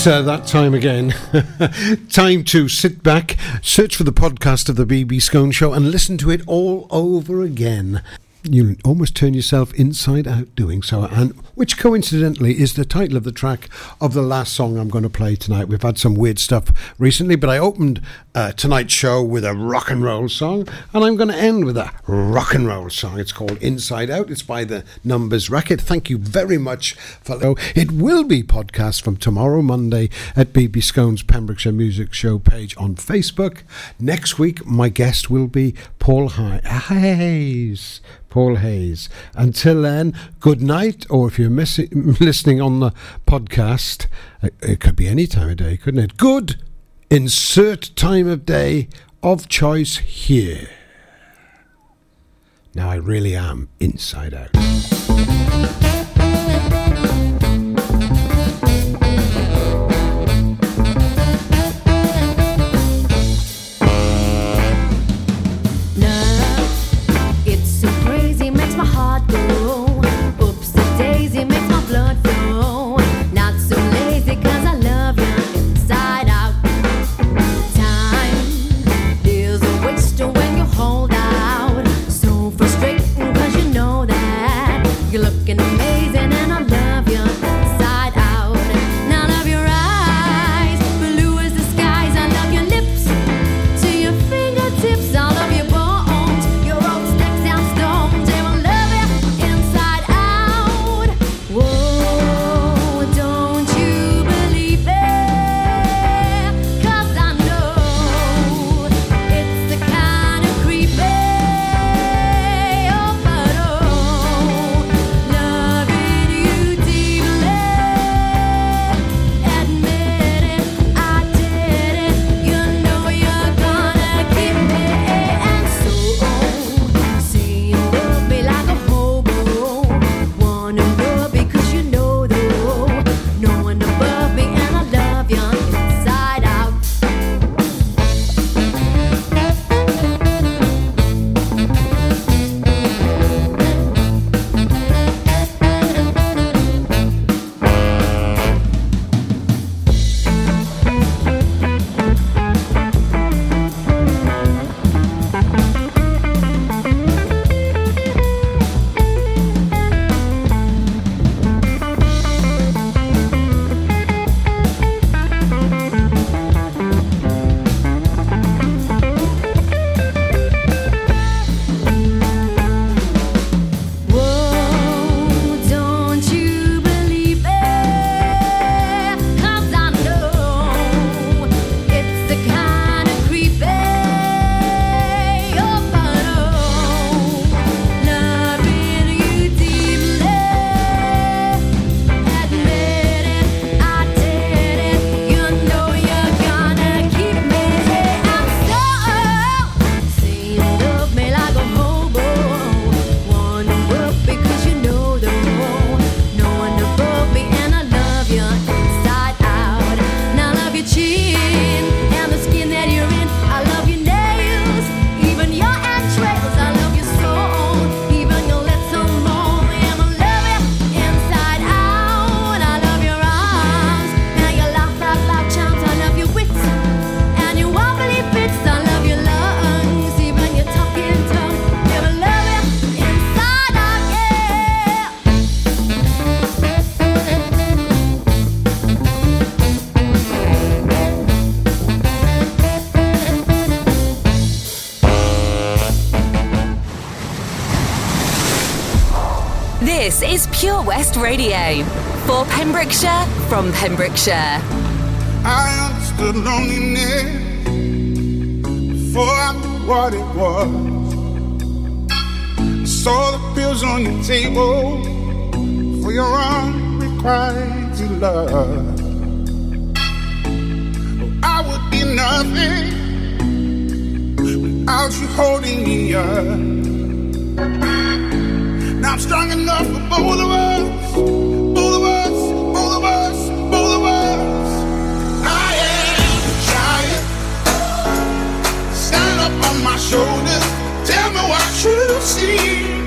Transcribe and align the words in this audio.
It's 0.00 0.06
uh, 0.06 0.22
that 0.22 0.46
time 0.46 0.72
again. 0.72 1.10
time 2.08 2.42
to 2.44 2.70
sit 2.70 3.02
back, 3.02 3.36
search 3.60 3.94
for 3.94 4.04
the 4.04 4.14
podcast 4.14 4.70
of 4.70 4.76
the 4.76 4.86
BB 4.86 5.20
Scone 5.20 5.50
Show, 5.50 5.74
and 5.74 5.90
listen 5.90 6.16
to 6.16 6.30
it 6.30 6.40
all 6.46 6.86
over 6.90 7.42
again 7.42 8.00
you 8.42 8.76
almost 8.84 9.14
turn 9.14 9.34
yourself 9.34 9.72
inside 9.74 10.26
out 10.26 10.54
doing 10.54 10.82
so, 10.82 11.04
and 11.04 11.32
which 11.54 11.78
coincidentally 11.78 12.60
is 12.60 12.74
the 12.74 12.84
title 12.84 13.16
of 13.16 13.24
the 13.24 13.32
track 13.32 13.68
of 14.00 14.14
the 14.14 14.22
last 14.22 14.52
song 14.54 14.78
I'm 14.78 14.88
going 14.88 15.04
to 15.04 15.10
play 15.10 15.36
tonight. 15.36 15.68
We've 15.68 15.82
had 15.82 15.98
some 15.98 16.14
weird 16.14 16.38
stuff 16.38 16.72
recently, 16.98 17.36
but 17.36 17.50
I 17.50 17.58
opened 17.58 18.00
uh, 18.34 18.52
tonight's 18.52 18.94
show 18.94 19.22
with 19.22 19.44
a 19.44 19.54
rock 19.54 19.90
and 19.90 20.02
roll 20.02 20.28
song, 20.28 20.68
and 20.94 21.04
I'm 21.04 21.16
going 21.16 21.28
to 21.28 21.36
end 21.36 21.64
with 21.64 21.76
a 21.76 21.92
rock 22.06 22.54
and 22.54 22.66
roll 22.66 22.90
song. 22.90 23.18
It's 23.18 23.32
called 23.32 23.58
Inside 23.62 24.10
Out. 24.10 24.30
It's 24.30 24.42
by 24.42 24.64
the 24.64 24.84
Numbers 25.04 25.50
Racket. 25.50 25.80
Thank 25.80 26.08
you 26.08 26.18
very 26.18 26.58
much 26.58 26.94
for 26.94 27.36
that. 27.36 27.72
It 27.74 27.92
will 27.92 28.24
be 28.24 28.42
podcast 28.42 29.02
from 29.02 29.16
tomorrow, 29.16 29.62
Monday, 29.62 30.08
at 30.36 30.52
BB 30.52 30.82
Scone's 30.82 31.22
Pembrokeshire 31.22 31.72
Music 31.72 32.14
Show 32.14 32.38
page 32.38 32.76
on 32.76 32.94
Facebook. 32.94 33.62
Next 33.98 34.38
week, 34.38 34.64
my 34.64 34.88
guest 34.88 35.28
will 35.28 35.46
be 35.46 35.74
Paul 35.98 36.28
Hayes. 36.30 38.00
Paul 38.30 38.56
Hayes. 38.56 39.08
Until 39.34 39.82
then, 39.82 40.14
good 40.38 40.62
night, 40.62 41.04
or 41.10 41.28
if 41.28 41.38
you're 41.38 41.50
missing, 41.50 41.88
listening 42.20 42.60
on 42.60 42.80
the 42.80 42.92
podcast, 43.26 44.06
it 44.62 44.80
could 44.80 44.96
be 44.96 45.08
any 45.08 45.26
time 45.26 45.50
of 45.50 45.56
day, 45.56 45.76
couldn't 45.76 46.02
it? 46.02 46.16
Good. 46.16 46.62
Insert 47.10 47.90
time 47.96 48.28
of 48.28 48.46
day 48.46 48.88
of 49.22 49.48
choice 49.48 49.98
here. 49.98 50.68
Now 52.74 52.88
I 52.88 52.94
really 52.94 53.34
am 53.34 53.68
inside 53.80 54.32
out. 54.32 54.69
Radio 251.30 251.84
for 252.26 252.44
Pembrokeshire 252.46 253.24
from 253.48 253.70
Pembrokeshire. 253.70 254.58
I 255.44 255.62
understood 255.86 256.34
loneliness 256.34 257.30
before 258.90 259.34
I 259.46 259.52
knew 259.60 259.78
what 259.86 260.12
it 260.12 260.28
was. 260.40 260.70
Saw 263.02 263.30
the 263.30 263.40
pills 263.54 263.82
on 263.84 263.98
your 264.06 264.20
table 264.24 265.04
for 266.02 266.10
your 266.10 266.34
unrequited 266.34 268.10
love. 268.18 268.98
I 271.44 271.56
would 271.68 271.84
be 271.92 272.02
nothing 272.24 272.84
without 274.34 275.12
you 275.20 275.28
holding 275.38 275.84
me 275.84 276.12
up. 276.12 276.58
Now 279.00 279.12
I'm 279.12 279.20
strong 279.20 279.52
enough 279.52 279.86
for 279.86 280.02
both 280.10 280.40
of 280.40 280.50
us. 280.50 280.79
Shoulders. 290.00 290.64
Tell 291.04 291.30
me 291.30 291.42
what 291.50 291.84
you 291.84 292.20
see. 292.20 292.99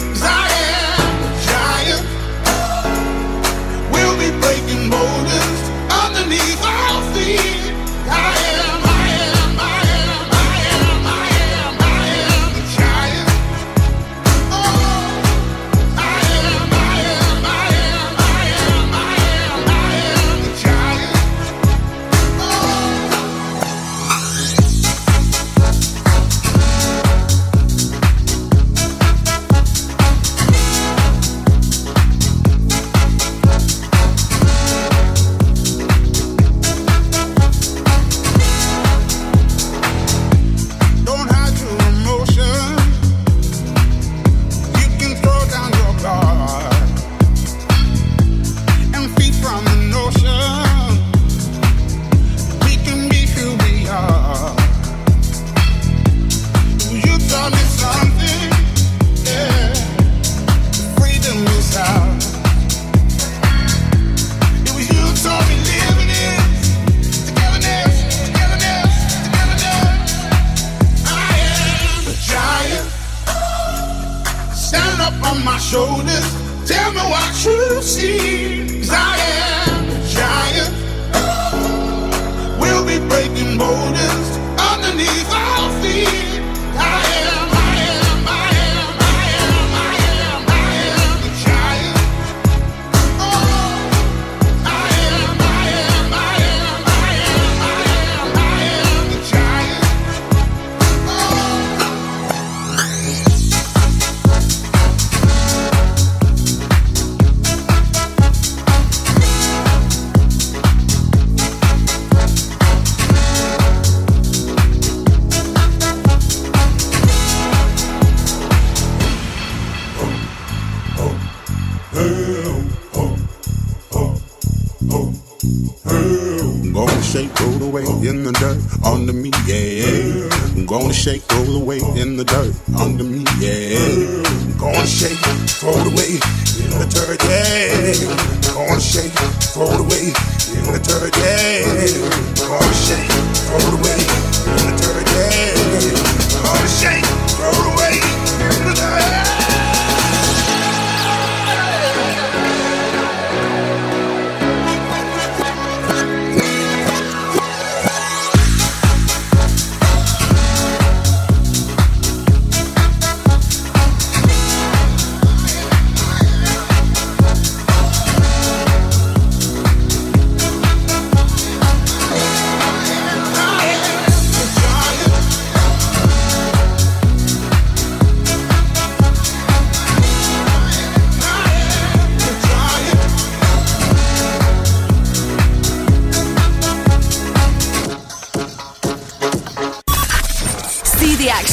Shake, 127.14 127.40
roll 127.42 127.60
the 127.60 127.70
way 127.70 127.84
in 128.10 128.24
the 128.24 128.32
dirt 128.42 128.58
under 128.84 129.14
me, 129.14 129.30
yeah. 129.46 130.34
I'm 130.58 130.66
Gonna 130.66 130.92
shake, 130.92 131.22
roll 131.32 131.46
the 131.46 131.64
way 131.64 131.78
in 132.02 132.18
the 132.18 132.26
dirt 132.26 132.50
under 132.74 133.04
me, 133.04 133.22
yeah. 133.38 133.78
I'm 133.78 134.58
Gonna 134.58 134.88
shake, 134.88 135.22
roll 135.62 135.78
the 135.78 135.94
way 135.94 136.18
in 136.58 136.74
the 136.74 136.90
dirt, 136.90 137.22
yeah. 137.22 138.10
I'm 138.50 138.66
Gonna 138.66 138.82
shake, 138.82 139.14
roll 139.54 139.78
the 139.78 139.86
way 139.86 140.10
in 140.58 140.66
the 140.74 140.82
dirt, 140.82 141.14
yeah. 141.22 141.70
I'm 141.70 142.50
Gonna 142.50 142.82
shake, 142.82 143.06
roll 143.46 143.62
the 143.62 143.78
way 143.86 144.02
in 144.50 144.64
the 144.66 144.74
dirt, 144.82 145.06
yeah. 145.14 145.54
Gonna 146.42 146.66
shake, 146.66 147.06
roll 147.38 147.62
the 147.62 147.78
way 147.78 148.02
in 148.42 148.62
the 148.66 148.74
dirt. 148.74 149.23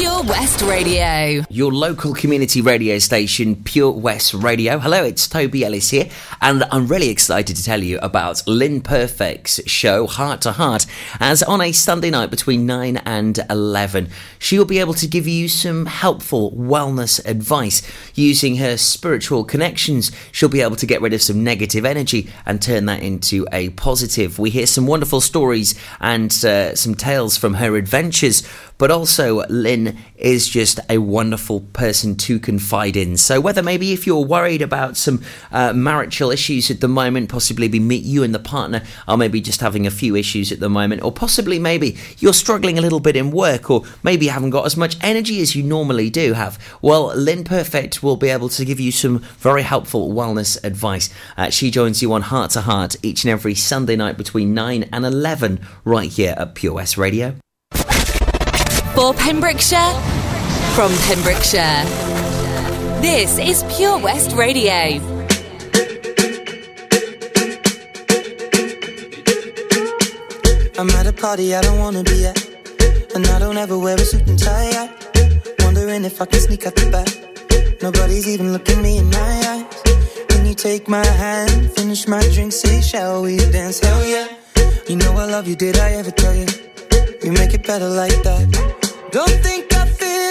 Pure 0.00 0.22
West 0.22 0.62
Radio. 0.62 1.44
Your 1.50 1.70
local 1.70 2.14
community 2.14 2.62
radio 2.62 2.98
station, 2.98 3.54
Pure 3.54 3.90
West 3.90 4.32
Radio. 4.32 4.78
Hello, 4.78 5.04
it's 5.04 5.28
Toby 5.28 5.62
Ellis 5.62 5.90
here, 5.90 6.08
and 6.40 6.64
I'm 6.70 6.86
really 6.86 7.10
excited 7.10 7.54
to 7.54 7.62
tell 7.62 7.82
you 7.82 7.98
about 7.98 8.42
Lynn 8.46 8.80
Perfect's 8.80 9.60
show, 9.68 10.06
Heart 10.06 10.40
to 10.40 10.52
Heart, 10.52 10.86
as 11.20 11.42
on 11.42 11.60
a 11.60 11.72
Sunday 11.72 12.08
night 12.08 12.30
between 12.30 12.64
9 12.64 12.96
and 12.96 13.40
11. 13.50 14.08
She 14.38 14.56
will 14.56 14.64
be 14.64 14.78
able 14.78 14.94
to 14.94 15.06
give 15.06 15.28
you 15.28 15.48
some 15.48 15.84
helpful 15.84 16.50
wellness 16.52 17.22
advice. 17.26 17.82
Using 18.14 18.56
her 18.56 18.78
spiritual 18.78 19.44
connections, 19.44 20.12
she'll 20.32 20.48
be 20.48 20.62
able 20.62 20.76
to 20.76 20.86
get 20.86 21.02
rid 21.02 21.12
of 21.12 21.20
some 21.20 21.44
negative 21.44 21.84
energy 21.84 22.30
and 22.46 22.62
turn 22.62 22.86
that 22.86 23.02
into 23.02 23.46
a 23.52 23.68
positive. 23.70 24.38
We 24.38 24.48
hear 24.48 24.66
some 24.66 24.86
wonderful 24.86 25.20
stories 25.20 25.74
and 26.00 26.32
uh, 26.42 26.74
some 26.74 26.94
tales 26.94 27.36
from 27.36 27.52
her 27.54 27.76
adventures, 27.76 28.48
but 28.80 28.90
also 28.90 29.44
Lynn 29.50 29.98
is 30.16 30.48
just 30.48 30.80
a 30.88 30.96
wonderful 30.96 31.60
person 31.74 32.16
to 32.16 32.40
confide 32.40 32.96
in. 32.96 33.18
So 33.18 33.38
whether 33.38 33.62
maybe 33.62 33.92
if 33.92 34.06
you're 34.06 34.24
worried 34.24 34.62
about 34.62 34.96
some 34.96 35.22
uh, 35.52 35.74
marital 35.74 36.30
issues 36.30 36.70
at 36.70 36.80
the 36.80 36.88
moment, 36.88 37.28
possibly 37.28 37.68
be 37.68 37.78
meet 37.78 38.04
you 38.04 38.22
and 38.22 38.34
the 38.34 38.38
partner 38.38 38.82
are 39.06 39.18
maybe 39.18 39.42
just 39.42 39.60
having 39.60 39.86
a 39.86 39.90
few 39.90 40.16
issues 40.16 40.50
at 40.50 40.60
the 40.60 40.70
moment, 40.70 41.02
or 41.02 41.12
possibly 41.12 41.58
maybe 41.58 41.98
you're 42.20 42.32
struggling 42.32 42.78
a 42.78 42.80
little 42.80 43.00
bit 43.00 43.16
in 43.16 43.30
work, 43.30 43.70
or 43.70 43.84
maybe 44.02 44.24
you 44.24 44.32
haven't 44.32 44.48
got 44.48 44.64
as 44.64 44.78
much 44.78 44.96
energy 45.02 45.42
as 45.42 45.54
you 45.54 45.62
normally 45.62 46.08
do 46.08 46.32
have. 46.32 46.58
Well, 46.80 47.14
Lynn 47.14 47.44
Perfect 47.44 48.02
will 48.02 48.16
be 48.16 48.30
able 48.30 48.48
to 48.48 48.64
give 48.64 48.80
you 48.80 48.92
some 48.92 49.18
very 49.40 49.62
helpful 49.62 50.10
wellness 50.10 50.56
advice. 50.64 51.10
Uh, 51.36 51.50
she 51.50 51.70
joins 51.70 52.00
you 52.00 52.14
on 52.14 52.22
Heart 52.22 52.52
to 52.52 52.62
Heart 52.62 52.96
each 53.02 53.24
and 53.24 53.30
every 53.30 53.54
Sunday 53.54 53.96
night 53.96 54.16
between 54.16 54.54
9 54.54 54.88
and 54.90 55.04
11 55.04 55.60
right 55.84 56.10
here 56.10 56.34
at 56.38 56.54
Pure 56.54 56.72
West 56.72 56.96
Radio. 56.96 57.36
For 59.00 59.14
Pembrokeshire, 59.14 59.94
from 60.74 60.92
Pembrokeshire. 61.08 61.84
This 63.00 63.38
is 63.38 63.64
Pure 63.74 64.00
West 64.00 64.32
Radio. 64.36 65.00
I'm 70.78 70.90
at 70.90 71.06
a 71.06 71.14
party 71.14 71.54
I 71.54 71.62
don't 71.62 71.78
wanna 71.78 72.02
be 72.02 72.26
at. 72.26 72.46
And 73.14 73.26
I 73.28 73.38
don't 73.38 73.56
ever 73.56 73.78
wear 73.78 73.94
a 73.94 74.00
suit 74.00 74.28
and 74.28 74.38
tie. 74.38 74.68
I 74.68 74.94
wondering 75.64 76.04
if 76.04 76.20
I 76.20 76.26
can 76.26 76.40
sneak 76.40 76.66
out 76.66 76.74
the 76.74 76.90
back. 76.90 77.80
Nobody's 77.80 78.28
even 78.28 78.52
looking 78.52 78.82
me 78.82 78.98
in 78.98 79.08
my 79.08 79.32
eyes. 79.48 79.82
When 80.28 80.44
you 80.44 80.54
take 80.54 80.88
my 80.88 81.06
hand, 81.06 81.72
finish 81.72 82.06
my 82.06 82.20
drink, 82.34 82.52
say, 82.52 82.82
shall 82.82 83.22
we 83.22 83.38
dance? 83.38 83.80
Hell 83.80 84.04
yeah. 84.04 84.28
You 84.88 84.96
know 84.96 85.12
I 85.12 85.24
love 85.24 85.48
you, 85.48 85.56
did 85.56 85.78
I 85.78 85.92
ever 85.92 86.10
tell 86.10 86.34
you? 86.34 86.48
You 87.22 87.32
make 87.32 87.54
it 87.54 87.66
better 87.66 87.88
like 87.88 88.22
that. 88.24 88.69
Don't 89.12 89.28
think 89.42 89.74
I 89.74 89.86
fit 89.86 90.30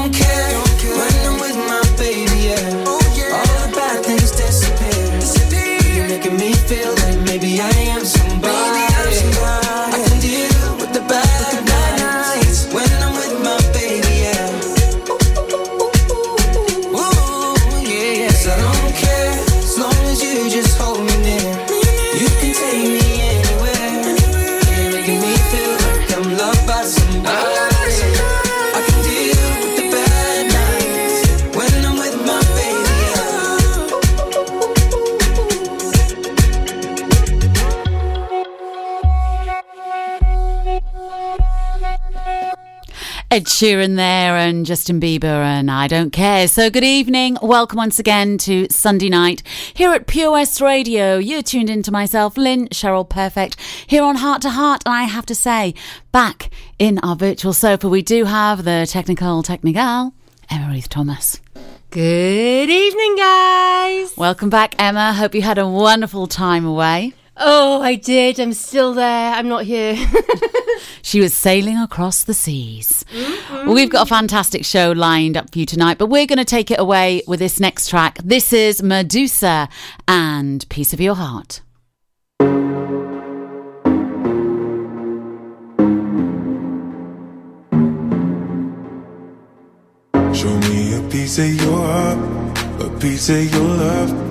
Ed 43.31 43.45
Sheeran 43.45 43.95
there 43.95 44.35
and 44.35 44.65
Justin 44.65 44.99
Bieber 44.99 45.23
and 45.23 45.71
I 45.71 45.87
don't 45.87 46.11
care. 46.11 46.49
So 46.49 46.69
good 46.69 46.83
evening. 46.83 47.37
Welcome 47.41 47.77
once 47.77 47.97
again 47.97 48.37
to 48.39 48.67
Sunday 48.69 49.07
night 49.07 49.41
here 49.73 49.93
at 49.93 50.05
Pure 50.05 50.33
West 50.33 50.59
Radio. 50.59 51.17
You're 51.17 51.41
tuned 51.41 51.69
in 51.69 51.81
to 51.83 51.93
myself, 51.93 52.35
Lynn 52.35 52.67
Sheryl 52.73 53.07
Perfect, 53.07 53.55
here 53.87 54.03
on 54.03 54.17
Heart 54.17 54.41
to 54.41 54.49
Heart. 54.49 54.83
And 54.85 54.93
I 54.93 55.03
have 55.03 55.25
to 55.27 55.33
say, 55.33 55.73
back 56.11 56.49
in 56.77 56.99
our 56.99 57.15
virtual 57.15 57.53
sofa, 57.53 57.87
we 57.87 58.01
do 58.01 58.25
have 58.25 58.65
the 58.65 58.85
technical 58.85 59.43
technical, 59.43 60.13
Emma 60.49 60.67
Ruth 60.69 60.89
Thomas. 60.89 61.39
Good 61.89 62.69
evening, 62.69 63.15
guys. 63.15 64.13
Welcome 64.17 64.49
back, 64.49 64.75
Emma. 64.77 65.13
Hope 65.13 65.35
you 65.35 65.41
had 65.41 65.57
a 65.57 65.65
wonderful 65.69 66.27
time 66.27 66.65
away. 66.65 67.13
Oh, 67.37 67.81
I 67.81 67.95
did. 67.95 68.39
I'm 68.39 68.53
still 68.53 68.93
there. 68.93 69.33
I'm 69.33 69.47
not 69.47 69.63
here. 69.63 69.95
She 71.01 71.19
was 71.19 71.33
sailing 71.33 71.77
across 71.77 72.23
the 72.23 72.33
seas. 72.33 73.03
Mm-hmm. 73.11 73.65
Well, 73.65 73.75
we've 73.75 73.89
got 73.89 74.07
a 74.07 74.09
fantastic 74.09 74.63
show 74.63 74.91
lined 74.91 75.35
up 75.35 75.51
for 75.51 75.59
you 75.59 75.65
tonight, 75.65 75.97
but 75.97 76.07
we're 76.07 76.25
going 76.25 76.37
to 76.37 76.45
take 76.45 76.71
it 76.71 76.79
away 76.79 77.21
with 77.27 77.39
this 77.39 77.59
next 77.59 77.89
track. 77.89 78.17
This 78.23 78.53
is 78.53 78.81
Meduza 78.81 79.69
and 80.07 80.67
Piece 80.69 80.93
of 80.93 81.01
Your 81.01 81.15
Heart. 81.15 81.61
Show 90.33 90.57
me 90.69 90.95
a 90.95 91.09
piece 91.11 91.39
of 91.39 91.53
your 91.61 91.77
heart, 91.77 92.57
a 92.81 92.99
piece 92.99 93.29
of 93.29 93.53
your 93.53 93.63
love. 93.63 94.30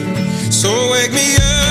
So 0.61 0.91
wake 0.91 1.11
me 1.11 1.37
up 1.37 1.70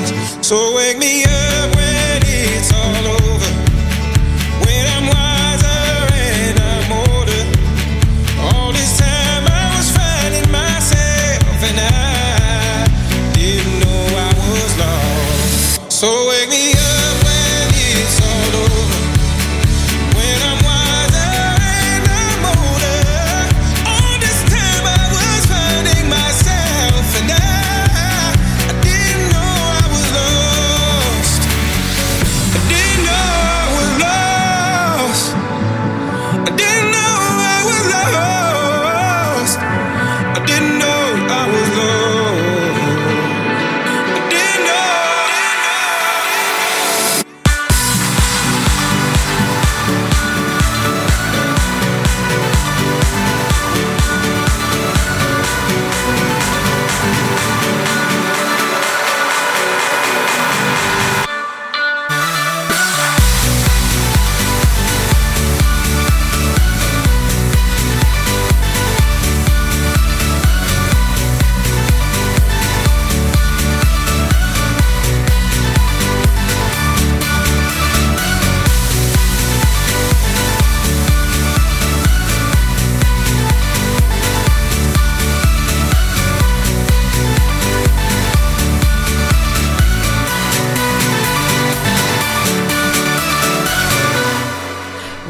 So 0.51 0.75
wake 0.75 0.97
me 0.97 1.23
up 1.23 1.80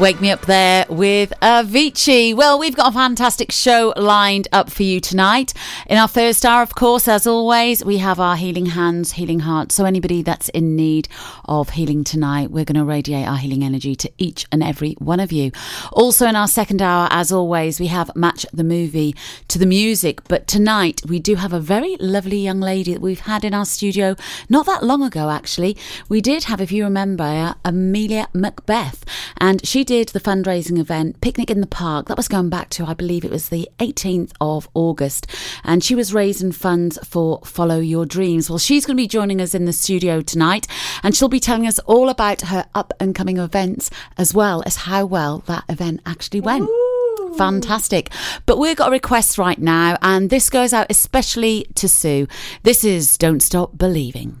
Wake 0.02 0.20
me 0.20 0.32
up 0.32 0.46
there 0.46 0.84
with 0.88 1.32
Avicii. 1.42 2.34
Well, 2.34 2.58
we've 2.58 2.74
got 2.74 2.88
a 2.88 2.92
fantastic 2.92 3.52
show 3.52 3.94
lined 3.96 4.48
up 4.50 4.68
for 4.68 4.82
you 4.82 5.00
tonight. 5.00 5.54
In 5.86 5.96
our 5.96 6.08
first 6.08 6.44
hour, 6.44 6.60
of 6.60 6.74
course, 6.74 7.06
as 7.06 7.24
always, 7.24 7.84
we 7.84 7.98
have 7.98 8.18
our 8.18 8.34
healing 8.34 8.66
hands, 8.66 9.12
healing 9.12 9.38
heart. 9.38 9.70
So, 9.70 9.84
anybody 9.84 10.20
that's 10.22 10.48
in 10.48 10.74
need 10.74 11.06
of 11.44 11.70
healing 11.70 12.02
tonight, 12.02 12.50
we're 12.50 12.64
going 12.64 12.80
to 12.80 12.84
radiate 12.84 13.28
our 13.28 13.36
healing 13.36 13.62
energy 13.62 13.94
to 13.94 14.10
each 14.18 14.44
and 14.50 14.60
every 14.60 14.94
one 14.94 15.20
of 15.20 15.30
you. 15.30 15.52
Also, 15.92 16.26
in 16.26 16.34
our 16.34 16.48
second 16.48 16.82
hour, 16.82 17.06
as 17.12 17.30
always, 17.30 17.78
we 17.78 17.86
have 17.86 18.10
Match 18.16 18.44
the 18.52 18.64
Movie 18.64 19.14
to 19.46 19.56
the 19.56 19.66
music. 19.66 20.26
But 20.26 20.48
tonight, 20.48 21.02
we 21.06 21.20
do 21.20 21.36
have 21.36 21.52
a 21.52 21.60
very 21.60 21.96
lovely 22.00 22.38
young 22.38 22.58
lady 22.58 22.92
that 22.92 23.00
we've 23.00 23.20
had 23.20 23.44
in 23.44 23.54
our 23.54 23.66
studio 23.66 24.16
not 24.48 24.66
that 24.66 24.82
long 24.82 25.04
ago, 25.04 25.30
actually. 25.30 25.76
We 26.08 26.20
did 26.20 26.42
have, 26.44 26.60
if 26.60 26.72
you 26.72 26.82
remember, 26.82 27.54
Amelia 27.64 28.26
Mcbeth, 28.34 29.02
and 29.38 29.64
she 29.64 29.84
did 29.84 29.91
the 29.92 30.20
fundraising 30.20 30.78
event, 30.78 31.20
Picnic 31.20 31.50
in 31.50 31.60
the 31.60 31.66
Park. 31.66 32.08
That 32.08 32.16
was 32.16 32.26
going 32.26 32.48
back 32.48 32.70
to, 32.70 32.86
I 32.86 32.94
believe 32.94 33.26
it 33.26 33.30
was 33.30 33.50
the 33.50 33.68
18th 33.78 34.32
of 34.40 34.66
August. 34.72 35.26
And 35.64 35.84
she 35.84 35.94
was 35.94 36.14
raising 36.14 36.50
funds 36.50 36.98
for 37.06 37.40
Follow 37.44 37.78
Your 37.78 38.06
Dreams. 38.06 38.48
Well, 38.48 38.58
she's 38.58 38.86
going 38.86 38.96
to 38.96 39.02
be 39.02 39.06
joining 39.06 39.40
us 39.40 39.54
in 39.54 39.66
the 39.66 39.72
studio 39.72 40.22
tonight, 40.22 40.66
and 41.02 41.14
she'll 41.14 41.28
be 41.28 41.40
telling 41.40 41.66
us 41.66 41.78
all 41.80 42.08
about 42.08 42.40
her 42.42 42.66
up 42.74 42.94
and 42.98 43.14
coming 43.14 43.36
events 43.36 43.90
as 44.16 44.32
well 44.32 44.62
as 44.64 44.76
how 44.76 45.04
well 45.04 45.40
that 45.46 45.64
event 45.68 46.00
actually 46.06 46.40
went. 46.40 46.70
Fantastic. 47.36 48.08
But 48.46 48.56
we've 48.56 48.76
got 48.76 48.88
a 48.88 48.92
request 48.92 49.36
right 49.36 49.58
now, 49.58 49.98
and 50.00 50.30
this 50.30 50.48
goes 50.48 50.72
out 50.72 50.86
especially 50.88 51.66
to 51.74 51.86
Sue. 51.86 52.26
This 52.62 52.82
is 52.82 53.18
Don't 53.18 53.40
Stop 53.40 53.76
Believing. 53.76 54.40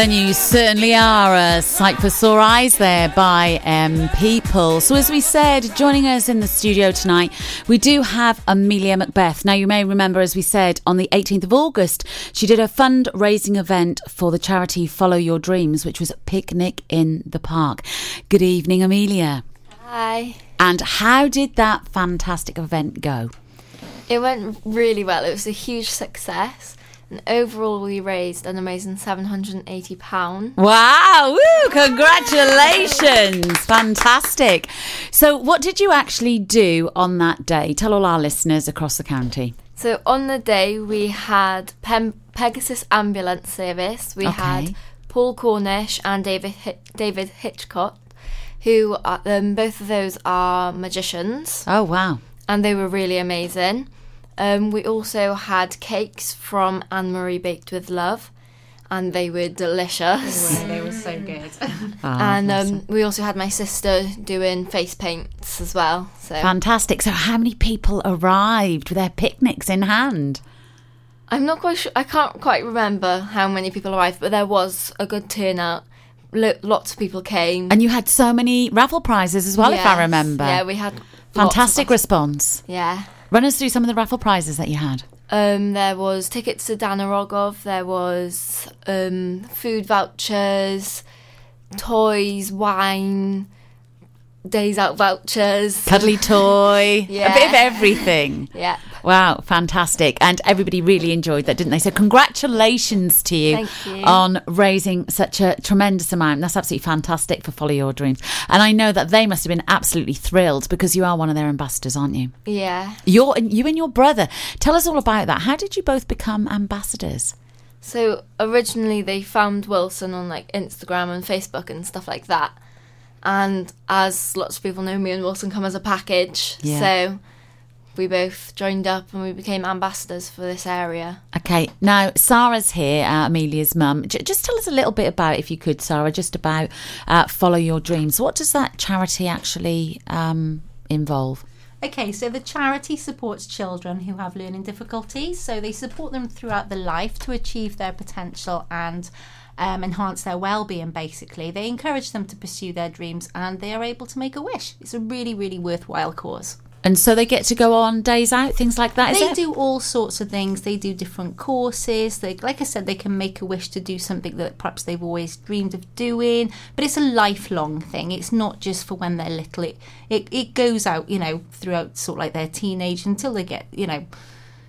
And 0.00 0.14
you 0.14 0.32
certainly 0.32 0.94
are 0.94 1.36
a 1.36 1.60
sight 1.60 1.98
for 1.98 2.08
sore 2.08 2.40
eyes 2.40 2.78
there 2.78 3.10
by 3.10 3.60
um, 3.66 4.08
people. 4.16 4.80
So, 4.80 4.94
as 4.94 5.10
we 5.10 5.20
said, 5.20 5.76
joining 5.76 6.06
us 6.06 6.26
in 6.30 6.40
the 6.40 6.48
studio 6.48 6.90
tonight, 6.90 7.34
we 7.68 7.76
do 7.76 8.00
have 8.00 8.42
Amelia 8.48 8.96
Mcbeth. 8.96 9.44
Now, 9.44 9.52
you 9.52 9.66
may 9.66 9.84
remember, 9.84 10.20
as 10.20 10.34
we 10.34 10.40
said, 10.40 10.80
on 10.86 10.96
the 10.96 11.06
18th 11.12 11.44
of 11.44 11.52
August, 11.52 12.06
she 12.32 12.46
did 12.46 12.58
a 12.58 12.66
fundraising 12.66 13.58
event 13.58 14.00
for 14.08 14.30
the 14.30 14.38
charity 14.38 14.86
Follow 14.86 15.18
Your 15.18 15.38
Dreams, 15.38 15.84
which 15.84 16.00
was 16.00 16.10
a 16.10 16.16
picnic 16.16 16.80
in 16.88 17.22
the 17.26 17.38
park. 17.38 17.82
Good 18.30 18.40
evening, 18.40 18.82
Amelia. 18.82 19.44
Hi. 19.82 20.34
And 20.58 20.80
how 20.80 21.28
did 21.28 21.56
that 21.56 21.88
fantastic 21.88 22.56
event 22.56 23.02
go? 23.02 23.28
It 24.08 24.20
went 24.20 24.62
really 24.64 25.04
well. 25.04 25.26
It 25.26 25.30
was 25.32 25.46
a 25.46 25.50
huge 25.50 25.90
success. 25.90 26.78
And 27.10 27.20
overall, 27.26 27.82
we 27.82 27.98
raised 27.98 28.46
an 28.46 28.56
amazing 28.56 28.94
£780. 28.96 30.56
Wow, 30.56 31.32
woo, 31.36 31.70
congratulations. 31.70 33.58
Fantastic. 33.64 34.68
So, 35.10 35.36
what 35.36 35.60
did 35.60 35.80
you 35.80 35.90
actually 35.92 36.38
do 36.38 36.88
on 36.94 37.18
that 37.18 37.44
day? 37.46 37.72
Tell 37.74 37.92
all 37.92 38.06
our 38.06 38.20
listeners 38.20 38.68
across 38.68 38.96
the 38.96 39.04
county. 39.04 39.54
So 39.74 40.00
on 40.04 40.26
the 40.26 40.38
day, 40.38 40.78
we 40.78 41.06
had 41.08 41.72
Pem- 41.80 42.20
Pegasus 42.34 42.84
Ambulance 42.90 43.50
Service. 43.50 44.14
We 44.14 44.26
Okay. 44.28 44.36
had 44.42 44.74
Paul 45.08 45.34
Cornish 45.34 45.98
and 46.04 46.22
David 46.22 46.54
Hi- 46.64 46.76
David 46.94 47.30
Hitchcock, 47.30 47.98
who 48.60 48.98
are, 49.04 49.22
um, 49.24 49.54
both 49.54 49.80
of 49.80 49.88
those 49.88 50.18
are 50.26 50.70
magicians. 50.72 51.64
Oh, 51.66 51.82
wow. 51.82 52.18
And 52.46 52.62
they 52.62 52.74
were 52.74 52.88
really 52.88 53.16
amazing. 53.16 53.88
Um, 54.38 54.70
we 54.70 54.84
also 54.84 55.34
had 55.34 55.78
cakes 55.80 56.32
from 56.32 56.82
Anne 56.90 57.12
Marie 57.12 57.38
Baked 57.38 57.72
with 57.72 57.90
Love, 57.90 58.30
and 58.90 59.12
they 59.12 59.28
were 59.30 59.48
delicious. 59.48 60.58
They 60.60 60.80
were 60.80 60.92
so 60.92 61.18
good. 61.20 61.50
Ah, 62.02 62.38
and 62.38 62.46
bless 62.46 62.70
um, 62.70 62.82
we 62.88 63.02
also 63.02 63.22
had 63.22 63.36
my 63.36 63.50
sister 63.50 64.04
doing 64.24 64.64
face 64.64 64.94
paints 64.94 65.60
as 65.60 65.74
well. 65.74 66.10
So 66.18 66.34
Fantastic. 66.36 67.02
So, 67.02 67.10
how 67.10 67.36
many 67.36 67.54
people 67.54 68.00
arrived 68.06 68.88
with 68.88 68.96
their 68.96 69.10
picnics 69.10 69.68
in 69.68 69.82
hand? 69.82 70.40
I'm 71.28 71.44
not 71.44 71.60
quite 71.60 71.76
sure. 71.76 71.92
I 71.94 72.04
can't 72.04 72.40
quite 72.40 72.64
remember 72.64 73.20
how 73.20 73.48
many 73.48 73.70
people 73.70 73.94
arrived, 73.94 74.18
but 74.20 74.30
there 74.30 74.46
was 74.46 74.92
a 74.98 75.06
good 75.06 75.28
turnout. 75.28 75.84
Lo- 76.32 76.58
lots 76.62 76.92
of 76.92 76.98
people 76.98 77.20
came. 77.20 77.68
And 77.70 77.82
you 77.82 77.90
had 77.90 78.08
so 78.08 78.32
many 78.32 78.70
raffle 78.70 79.02
prizes 79.02 79.46
as 79.46 79.58
well, 79.58 79.72
if 79.74 79.84
I 79.84 80.00
remember. 80.02 80.44
Yeah, 80.44 80.62
we 80.64 80.76
had 80.76 80.94
lots 80.94 81.04
of 81.04 81.34
Fantastic 81.34 81.90
response. 81.90 82.62
Yeah. 82.66 83.04
Run 83.30 83.44
us 83.44 83.58
through 83.58 83.68
some 83.68 83.84
of 83.84 83.88
the 83.88 83.94
raffle 83.94 84.18
prizes 84.18 84.56
that 84.56 84.68
you 84.68 84.76
had. 84.76 85.04
Um, 85.30 85.72
there 85.74 85.96
was 85.96 86.28
tickets 86.28 86.66
to 86.66 86.76
Dan 86.76 87.00
yr 87.00 87.06
Ogof. 87.06 87.62
There 87.62 87.86
was 87.86 88.68
um, 88.86 89.44
food 89.44 89.86
vouchers, 89.86 91.04
toys, 91.76 92.50
wine, 92.50 93.46
days 94.48 94.78
out 94.78 94.96
vouchers, 94.96 95.84
Cuddly 95.84 96.16
toy, 96.16 97.06
Yeah. 97.08 97.32
a 97.32 97.38
bit 97.38 97.48
of 97.48 97.54
everything. 97.54 98.48
Yeah. 98.60 98.78
Wow, 99.02 99.40
fantastic. 99.42 100.18
And 100.20 100.40
everybody 100.44 100.82
really 100.82 101.12
enjoyed 101.12 101.46
that, 101.46 101.56
didn't 101.56 101.70
they? 101.70 101.78
So, 101.78 101.90
congratulations 101.90 103.22
to 103.24 103.36
you, 103.36 103.66
you. 103.86 104.04
on 104.04 104.42
raising 104.46 105.08
such 105.08 105.40
a 105.40 105.56
tremendous 105.62 106.12
amount. 106.12 106.42
That's 106.42 106.56
absolutely 106.56 106.84
fantastic 106.84 107.42
for 107.42 107.50
Follow 107.52 107.72
Your 107.72 107.92
Dreams. 107.94 108.20
And 108.48 108.62
I 108.62 108.72
know 108.72 108.92
that 108.92 109.08
they 109.08 109.26
must 109.26 109.44
have 109.44 109.48
been 109.48 109.64
absolutely 109.68 110.12
thrilled 110.14 110.68
because 110.68 110.94
you 110.94 111.04
are 111.04 111.16
one 111.16 111.30
of 111.30 111.34
their 111.34 111.46
ambassadors, 111.48 111.96
aren't 111.96 112.14
you? 112.16 112.30
Yeah. 112.44 112.96
You're, 113.06 113.38
you 113.38 113.66
and 113.66 113.76
your 113.76 113.88
brother. 113.88 114.28
Tell 114.58 114.74
us 114.74 114.86
all 114.86 114.98
about 114.98 115.26
that. 115.28 115.42
How 115.42 115.56
did 115.56 115.76
you 115.76 115.82
both 115.82 116.06
become 116.06 116.46
ambassadors? 116.48 117.34
So 117.80 118.24
originally 118.38 119.00
they 119.00 119.22
found 119.22 119.66
Wilson 119.66 120.12
on 120.12 120.28
like 120.28 120.52
Instagram 120.52 121.08
and 121.08 121.24
Facebook 121.24 121.70
and 121.70 121.86
stuff 121.86 122.06
like 122.06 122.26
that. 122.26 122.52
And 123.22 123.72
as 123.88 124.36
lots 124.36 124.56
of 124.56 124.62
people 124.62 124.82
know, 124.82 124.98
me 124.98 125.10
and 125.10 125.22
Wilson 125.22 125.50
come 125.50 125.64
as 125.64 125.74
a 125.74 125.80
package. 125.80 126.56
Yeah. 126.62 126.80
So 126.80 127.18
we 127.96 128.06
both 128.06 128.54
joined 128.54 128.86
up 128.86 129.12
and 129.12 129.22
we 129.22 129.32
became 129.32 129.64
ambassadors 129.64 130.30
for 130.30 130.42
this 130.42 130.66
area. 130.66 131.20
Okay, 131.36 131.68
now 131.80 132.12
Sarah's 132.16 132.70
here, 132.70 133.04
uh, 133.04 133.26
Amelia's 133.26 133.74
mum. 133.74 134.06
J- 134.06 134.22
just 134.22 134.44
tell 134.44 134.56
us 134.56 134.66
a 134.66 134.70
little 134.70 134.92
bit 134.92 135.06
about, 135.06 135.38
if 135.38 135.50
you 135.50 135.58
could, 135.58 135.80
Sarah, 135.82 136.10
just 136.12 136.34
about 136.34 136.70
uh, 137.06 137.26
Follow 137.26 137.58
Your 137.58 137.80
Dreams. 137.80 138.20
What 138.20 138.36
does 138.36 138.52
that 138.52 138.78
charity 138.78 139.28
actually 139.28 140.00
um, 140.06 140.62
involve? 140.88 141.44
Okay, 141.82 142.12
so 142.12 142.28
the 142.28 142.40
charity 142.40 142.96
supports 142.96 143.46
children 143.46 144.00
who 144.00 144.16
have 144.16 144.36
learning 144.36 144.62
difficulties. 144.64 145.40
So 145.40 145.60
they 145.60 145.72
support 145.72 146.12
them 146.12 146.28
throughout 146.28 146.68
their 146.68 146.78
life 146.78 147.18
to 147.20 147.32
achieve 147.32 147.78
their 147.78 147.92
potential 147.92 148.66
and 148.70 149.10
um, 149.58 149.84
enhance 149.84 150.22
their 150.22 150.38
well-being. 150.38 150.90
Basically, 150.90 151.50
they 151.50 151.68
encourage 151.68 152.12
them 152.12 152.24
to 152.26 152.36
pursue 152.36 152.72
their 152.72 152.88
dreams, 152.88 153.28
and 153.34 153.60
they 153.60 153.72
are 153.74 153.84
able 153.84 154.06
to 154.06 154.18
make 154.18 154.36
a 154.36 154.42
wish. 154.42 154.74
It's 154.80 154.94
a 154.94 155.00
really, 155.00 155.34
really 155.34 155.58
worthwhile 155.58 156.12
cause. 156.12 156.58
And 156.82 156.98
so 156.98 157.14
they 157.14 157.26
get 157.26 157.44
to 157.46 157.54
go 157.54 157.74
on 157.74 158.00
days 158.00 158.32
out, 158.32 158.54
things 158.54 158.78
like 158.78 158.94
that. 158.94 159.12
is 159.12 159.20
they 159.20 159.26
it? 159.26 159.36
do 159.36 159.52
all 159.52 159.80
sorts 159.80 160.20
of 160.22 160.30
things. 160.30 160.62
They 160.62 160.78
do 160.78 160.94
different 160.94 161.36
courses. 161.36 162.18
They, 162.18 162.36
like 162.36 162.62
I 162.62 162.64
said, 162.64 162.86
they 162.86 162.94
can 162.94 163.18
make 163.18 163.42
a 163.42 163.44
wish 163.44 163.68
to 163.70 163.80
do 163.80 163.98
something 163.98 164.38
that 164.38 164.56
perhaps 164.56 164.82
they've 164.82 165.02
always 165.02 165.36
dreamed 165.36 165.74
of 165.74 165.94
doing. 165.94 166.50
But 166.76 166.86
it's 166.86 166.96
a 166.96 167.02
lifelong 167.02 167.82
thing. 167.82 168.12
It's 168.12 168.32
not 168.32 168.60
just 168.60 168.86
for 168.86 168.94
when 168.94 169.18
they're 169.18 169.28
little. 169.28 169.64
It 169.64 169.76
it, 170.08 170.28
it 170.32 170.54
goes 170.54 170.86
out, 170.86 171.10
you 171.10 171.18
know, 171.18 171.42
throughout 171.50 171.98
sort 171.98 172.16
of 172.16 172.20
like 172.20 172.32
their 172.32 172.48
teenage 172.48 173.04
until 173.04 173.34
they 173.34 173.44
get, 173.44 173.66
you 173.72 173.86
know, 173.86 174.06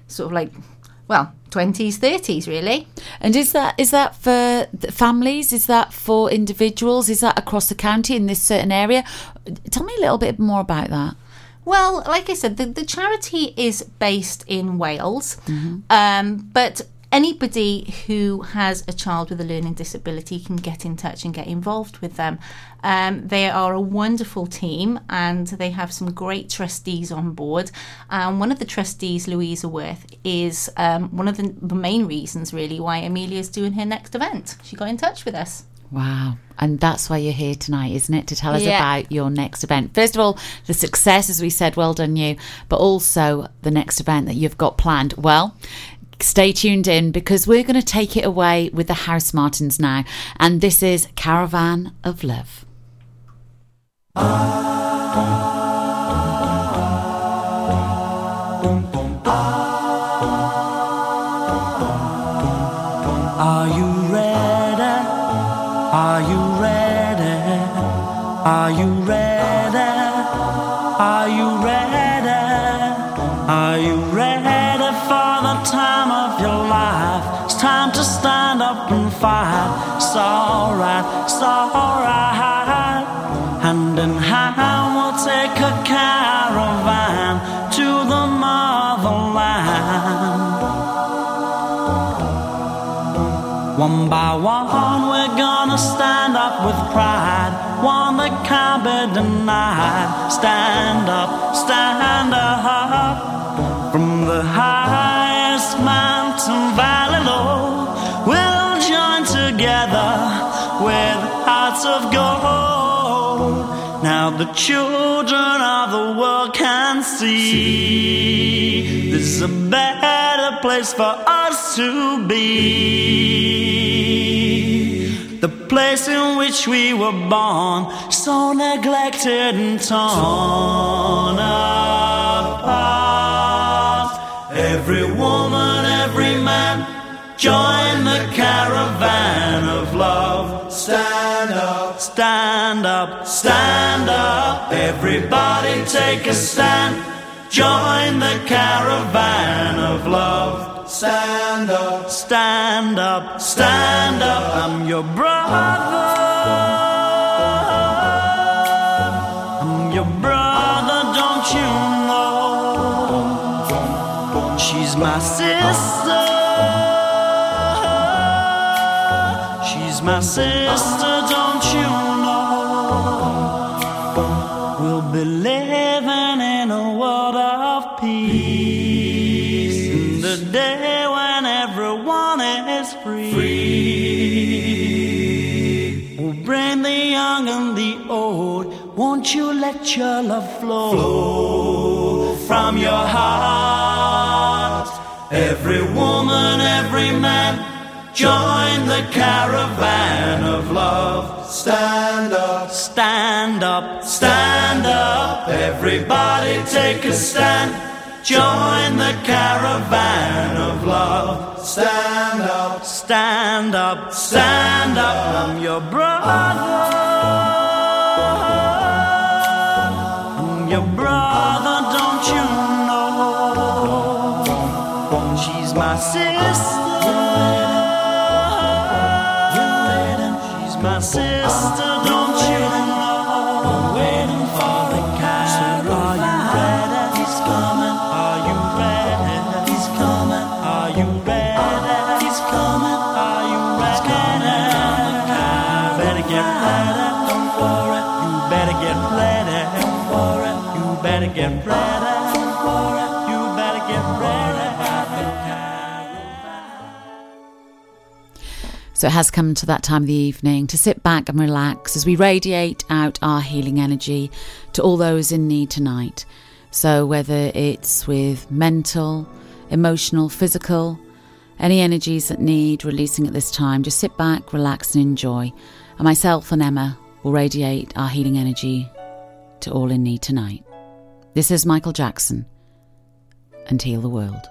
sort 0.08 0.28
of 0.28 0.34
like, 0.34 0.52
well, 1.08 1.34
twenties, 1.52 1.98
thirties, 2.00 2.48
really. 2.48 2.88
And 3.20 3.36
is 3.36 3.52
that 3.52 3.76
is 3.78 3.92
that 3.92 4.16
for 4.16 4.68
families? 4.90 5.54
Is 5.54 5.68
that 5.68 5.94
for 5.94 6.32
individuals? 6.32 7.10
Is 7.10 7.20
that 7.20 7.38
across 7.38 7.70
the 7.70 7.76
county 7.76 8.16
in 8.16 8.26
this 8.26 8.42
certain 8.42 8.72
area? 8.72 9.04
Tell 9.70 9.84
me 9.84 9.94
a 9.98 10.02
little 10.02 10.18
bit 10.18 10.40
more 10.40 10.62
about 10.62 10.90
that. 10.90 11.16
Well, 11.64 12.04
like 12.08 12.28
I 12.28 12.34
said, 12.34 12.58
the, 12.58 12.66
the 12.66 12.84
charity 12.84 13.54
is 13.56 13.84
based 14.00 14.44
in 14.48 14.80
Wales, 14.80 15.38
um, 15.92 16.50
but 16.54 16.82
anybody 17.12 17.94
who 18.08 18.42
has 18.42 18.84
a 18.88 18.94
child 18.94 19.30
with 19.30 19.42
a 19.42 19.44
learning 19.44 19.74
disability 19.74 20.40
can 20.40 20.56
get 20.56 20.86
in 20.86 20.96
touch 20.96 21.26
and 21.26 21.34
get 21.34 21.48
involved 21.48 21.98
with 22.00 22.16
them. 22.16 22.40
Um, 22.84 23.28
they 23.28 23.50
are 23.50 23.74
a 23.74 23.82
wonderful 23.82 24.48
team 24.48 25.00
and 25.10 25.48
they 25.48 25.72
have 25.72 25.92
some 25.92 26.12
great 26.14 26.50
trustees 26.50 27.12
on 27.12 27.32
board. 27.32 27.72
And 28.10 28.40
one 28.40 28.52
of 28.52 28.60
the 28.60 28.66
trustees, 28.66 29.28
Louisa 29.28 29.68
Worth, 29.68 30.06
is 30.24 30.70
um, 30.78 31.16
one 31.16 31.28
of 31.28 31.38
the, 31.38 31.54
the 31.62 31.76
main 31.76 32.06
reasons, 32.08 32.54
really, 32.54 32.80
why 32.80 32.98
Amelia's 32.98 33.50
doing 33.50 33.74
her 33.74 33.86
next 33.86 34.16
event. 34.16 34.58
She 34.64 34.76
got 34.76 34.88
in 34.88 34.98
touch 34.98 35.26
with 35.26 35.36
us. 35.36 35.66
Wow. 35.92 36.38
And 36.58 36.80
that's 36.80 37.10
why 37.10 37.18
you're 37.18 37.34
here 37.34 37.56
tonight, 37.56 37.92
isn't 37.92 38.14
it? 38.14 38.28
To 38.28 38.36
tell 38.36 38.54
us 38.54 38.62
Yeah. 38.62 38.78
about 38.78 39.12
your 39.12 39.30
next 39.30 39.64
event. 39.64 39.94
First 39.94 40.16
of 40.16 40.22
all, 40.22 40.40
the 40.68 40.74
success, 40.74 41.30
as 41.30 41.42
we 41.42 41.50
said, 41.50 41.76
well 41.76 41.94
done 41.94 42.16
you, 42.16 42.38
but 42.70 42.78
also 42.78 43.48
the 43.64 43.72
next 43.72 44.00
event 44.00 44.28
that 44.28 44.36
you've 44.36 44.58
got 44.58 44.78
planned. 44.78 45.14
Well, 45.18 45.58
stay 46.24 46.52
tuned 46.52 46.88
in 46.88 47.12
because 47.12 47.48
we're 47.48 47.64
going 47.64 47.80
to 47.80 47.86
take 47.86 48.16
it 48.18 48.26
away 48.26 48.70
with 48.74 48.88
the 48.88 48.94
Housemartins 48.94 49.80
now. 49.80 50.04
And 50.38 50.62
this 50.62 50.84
is 50.84 51.08
Caravan 51.16 51.94
of 52.04 52.24
Love. 52.24 52.66
Are 63.44 63.68
you 63.68 63.88
ready? 64.14 65.08
Are 65.94 66.22
you 66.22 66.42
ready? 66.62 67.36
Are 68.44 68.72
you 68.72 68.90
ready? 69.04 69.78
Are 71.00 71.28
you 71.30 71.66
ready? 71.66 72.30
Are 73.48 73.78
you 73.80 73.96
ready 73.96 74.11
To 78.02 78.08
stand 78.08 78.64
up 78.64 78.90
and 78.90 79.14
fight. 79.14 79.70
It's 79.98 80.16
alright, 80.16 81.06
it's 81.24 81.40
alright. 81.40 83.06
Hand 83.62 84.00
in 84.00 84.18
hand, 84.18 84.96
we'll 84.96 85.18
take 85.22 85.56
a 85.70 85.74
caravan 85.86 87.34
to 87.78 87.88
the 88.12 88.24
motherland. 88.42 89.70
One 93.78 94.10
by 94.10 94.34
one, 94.34 95.02
we're 95.12 95.36
gonna 95.38 95.78
stand 95.78 96.36
up 96.36 96.66
with 96.66 96.80
pride. 96.94 97.54
One 97.84 98.18
that 98.18 98.34
can't 98.50 98.82
be 98.84 98.98
denied. 99.14 100.32
Stand 100.32 101.08
up, 101.08 101.56
stand 101.56 102.34
up. 102.34 103.92
From 103.92 104.26
the 104.26 104.42
highest 104.42 105.78
mountain 105.78 106.76
valley 106.76 107.01
together 109.62 110.14
with 110.82 111.20
hearts 111.46 111.86
of 111.86 112.02
gold. 112.12 113.70
Now 114.04 114.32
the 114.36 114.52
children 114.54 115.62
of 115.62 115.92
the 115.92 116.16
world 116.20 116.56
can 116.56 117.04
see 117.04 117.52
this 119.12 119.22
is 119.22 119.42
a 119.42 119.48
better 119.48 120.58
place 120.62 120.94
for 120.94 121.14
us 121.44 121.76
to 121.76 122.28
be. 122.28 122.38
The 125.42 125.50
place 125.50 126.08
in 126.08 126.38
which 126.38 126.68
we 126.68 126.94
were 126.94 127.20
born, 127.30 127.92
so 128.12 128.54
neglected 128.54 129.56
and 129.64 129.80
torn 129.80 131.38
apart. 131.38 132.72
Every 134.54 135.06
woman, 135.12 135.91
join 137.42 138.04
the 138.04 138.30
caravan 138.36 139.68
of 139.68 139.96
love. 139.96 140.72
Stand 140.72 141.52
up, 141.52 142.00
stand 142.00 142.86
up, 142.86 143.26
stand 143.26 144.08
up. 144.08 144.72
Everybody 144.72 145.84
take 145.86 146.28
a 146.28 146.36
stand. 146.36 147.04
Join 147.50 148.20
the 148.20 148.40
caravan 148.46 149.80
of 149.80 150.06
love. 150.06 150.88
Stand 150.88 151.72
up, 151.72 152.12
stand 152.12 153.00
up, 153.00 153.42
stand 153.42 154.22
up. 154.22 154.56
I'm 154.64 154.88
your 154.88 155.02
brother. 155.02 155.66
I'm 159.64 159.92
your 159.92 160.10
brother, 160.22 161.02
don't 161.20 161.48
you 161.58 161.72
know? 162.08 163.32
She's 164.60 164.96
my 164.96 165.18
sister. 165.18 166.01
My 170.04 170.20
sister, 170.20 171.22
don't 171.30 171.64
you 171.76 171.90
know? 172.24 172.42
We'll 174.80 175.08
be 175.12 175.24
living 175.24 176.42
in 176.42 176.72
a 176.72 176.98
world 176.98 177.36
of 177.36 178.00
peace. 178.00 179.78
The 180.24 180.38
day 180.52 181.06
when 181.08 181.46
everyone 181.46 182.42
is 182.42 182.92
free. 183.04 183.36
We'll 186.18 186.34
bring 186.46 186.82
the 186.82 187.06
young 187.18 187.48
and 187.48 187.78
the 187.78 188.00
old. 188.10 188.98
Won't 188.98 189.36
you 189.36 189.54
let 189.54 189.96
your 189.96 190.24
love 190.24 190.60
flow 190.60 192.36
from 192.48 192.78
your 192.80 193.06
heart? 193.16 194.90
Every 195.32 195.84
woman, 195.94 196.60
every 196.60 197.12
man, 197.12 197.71
join 198.14 198.86
the 198.88 199.08
caravan 199.12 200.44
of 200.44 200.72
love. 200.72 201.46
Stand 201.50 202.34
up, 202.34 202.70
stand 202.70 203.64
up, 203.64 204.04
stand 204.04 204.86
up. 204.86 205.48
Everybody 205.50 206.64
take 206.70 207.04
a 207.06 207.14
stand. 207.14 207.72
Join 208.24 208.98
the 208.98 209.20
caravan 209.24 210.58
of 210.58 210.86
love. 210.86 211.60
Stand 211.60 212.42
up, 212.42 212.86
stand 212.86 213.76
up, 213.76 214.14
stand 214.14 214.98
up. 214.98 215.50
I'm 215.50 215.62
your 215.62 215.82
brother. 215.82 217.51
So 259.02 259.08
it 259.08 259.14
has 259.14 259.32
come 259.32 259.56
to 259.56 259.66
that 259.66 259.82
time 259.82 260.04
of 260.04 260.08
the 260.08 260.14
evening 260.14 260.68
to 260.68 260.78
sit 260.78 261.02
back 261.02 261.28
and 261.28 261.40
relax 261.40 261.96
as 261.96 262.06
we 262.06 262.16
radiate 262.16 262.86
out 262.92 263.18
our 263.24 263.42
healing 263.42 263.80
energy 263.80 264.30
to 264.74 264.84
all 264.84 264.96
those 264.96 265.32
in 265.32 265.48
need 265.48 265.72
tonight. 265.72 266.24
So 266.70 267.08
whether 267.08 267.52
it's 267.56 268.06
with 268.06 268.52
mental, 268.52 269.28
emotional, 269.72 270.30
physical, 270.30 271.00
any 271.58 271.80
energies 271.80 272.28
that 272.28 272.40
need 272.40 272.86
releasing 272.86 273.26
at 273.26 273.34
this 273.34 273.50
time, 273.50 273.82
just 273.82 273.98
sit 273.98 274.16
back, 274.18 274.54
relax, 274.54 274.94
and 274.94 275.02
enjoy. 275.02 275.52
And 275.98 276.04
myself 276.04 276.52
and 276.52 276.62
Emma 276.62 276.96
will 277.24 277.32
radiate 277.32 277.98
our 277.98 278.08
healing 278.08 278.38
energy 278.38 278.88
to 279.62 279.72
all 279.72 279.90
in 279.90 280.04
need 280.04 280.22
tonight. 280.22 280.64
This 281.34 281.50
is 281.50 281.66
Michael 281.66 281.92
Jackson 281.92 282.46
and 283.66 283.82
Heal 283.82 284.02
the 284.02 284.10
World. 284.10 284.51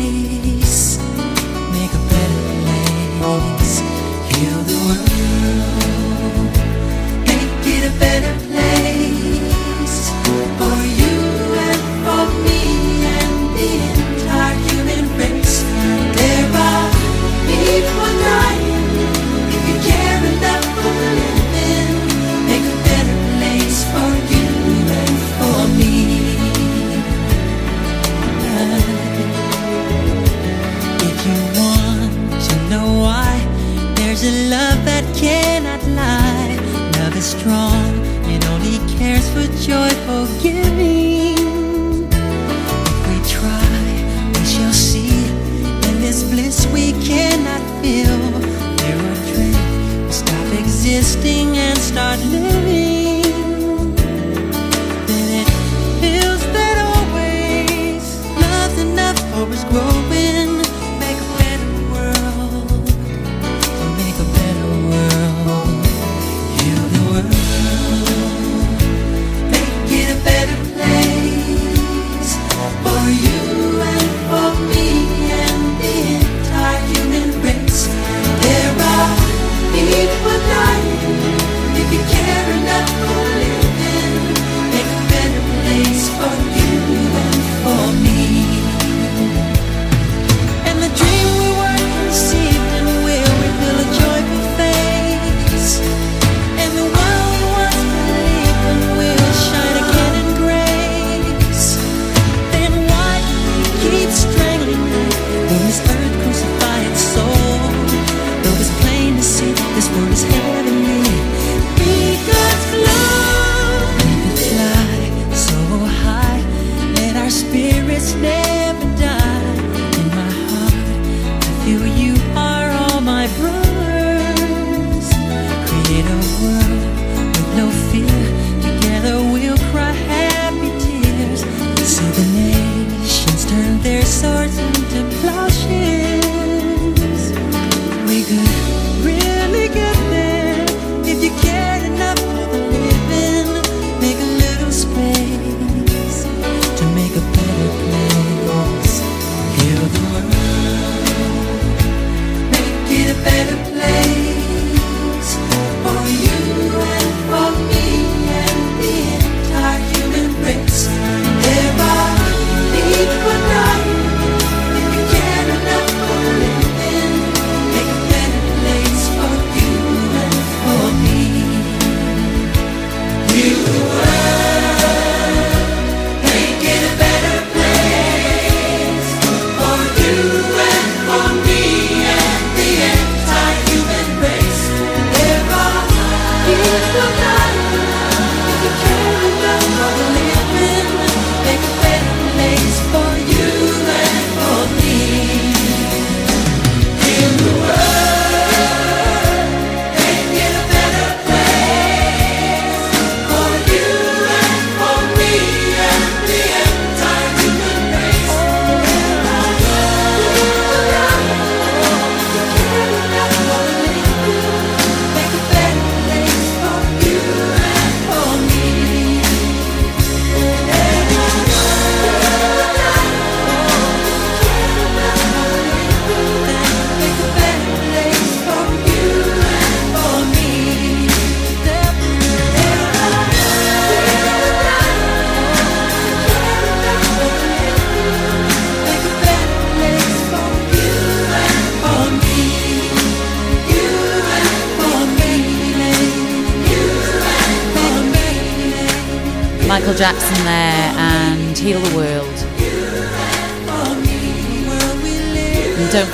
existing 50.93 51.55
and 51.57 51.77
start 51.77 52.19
living. 52.19 52.60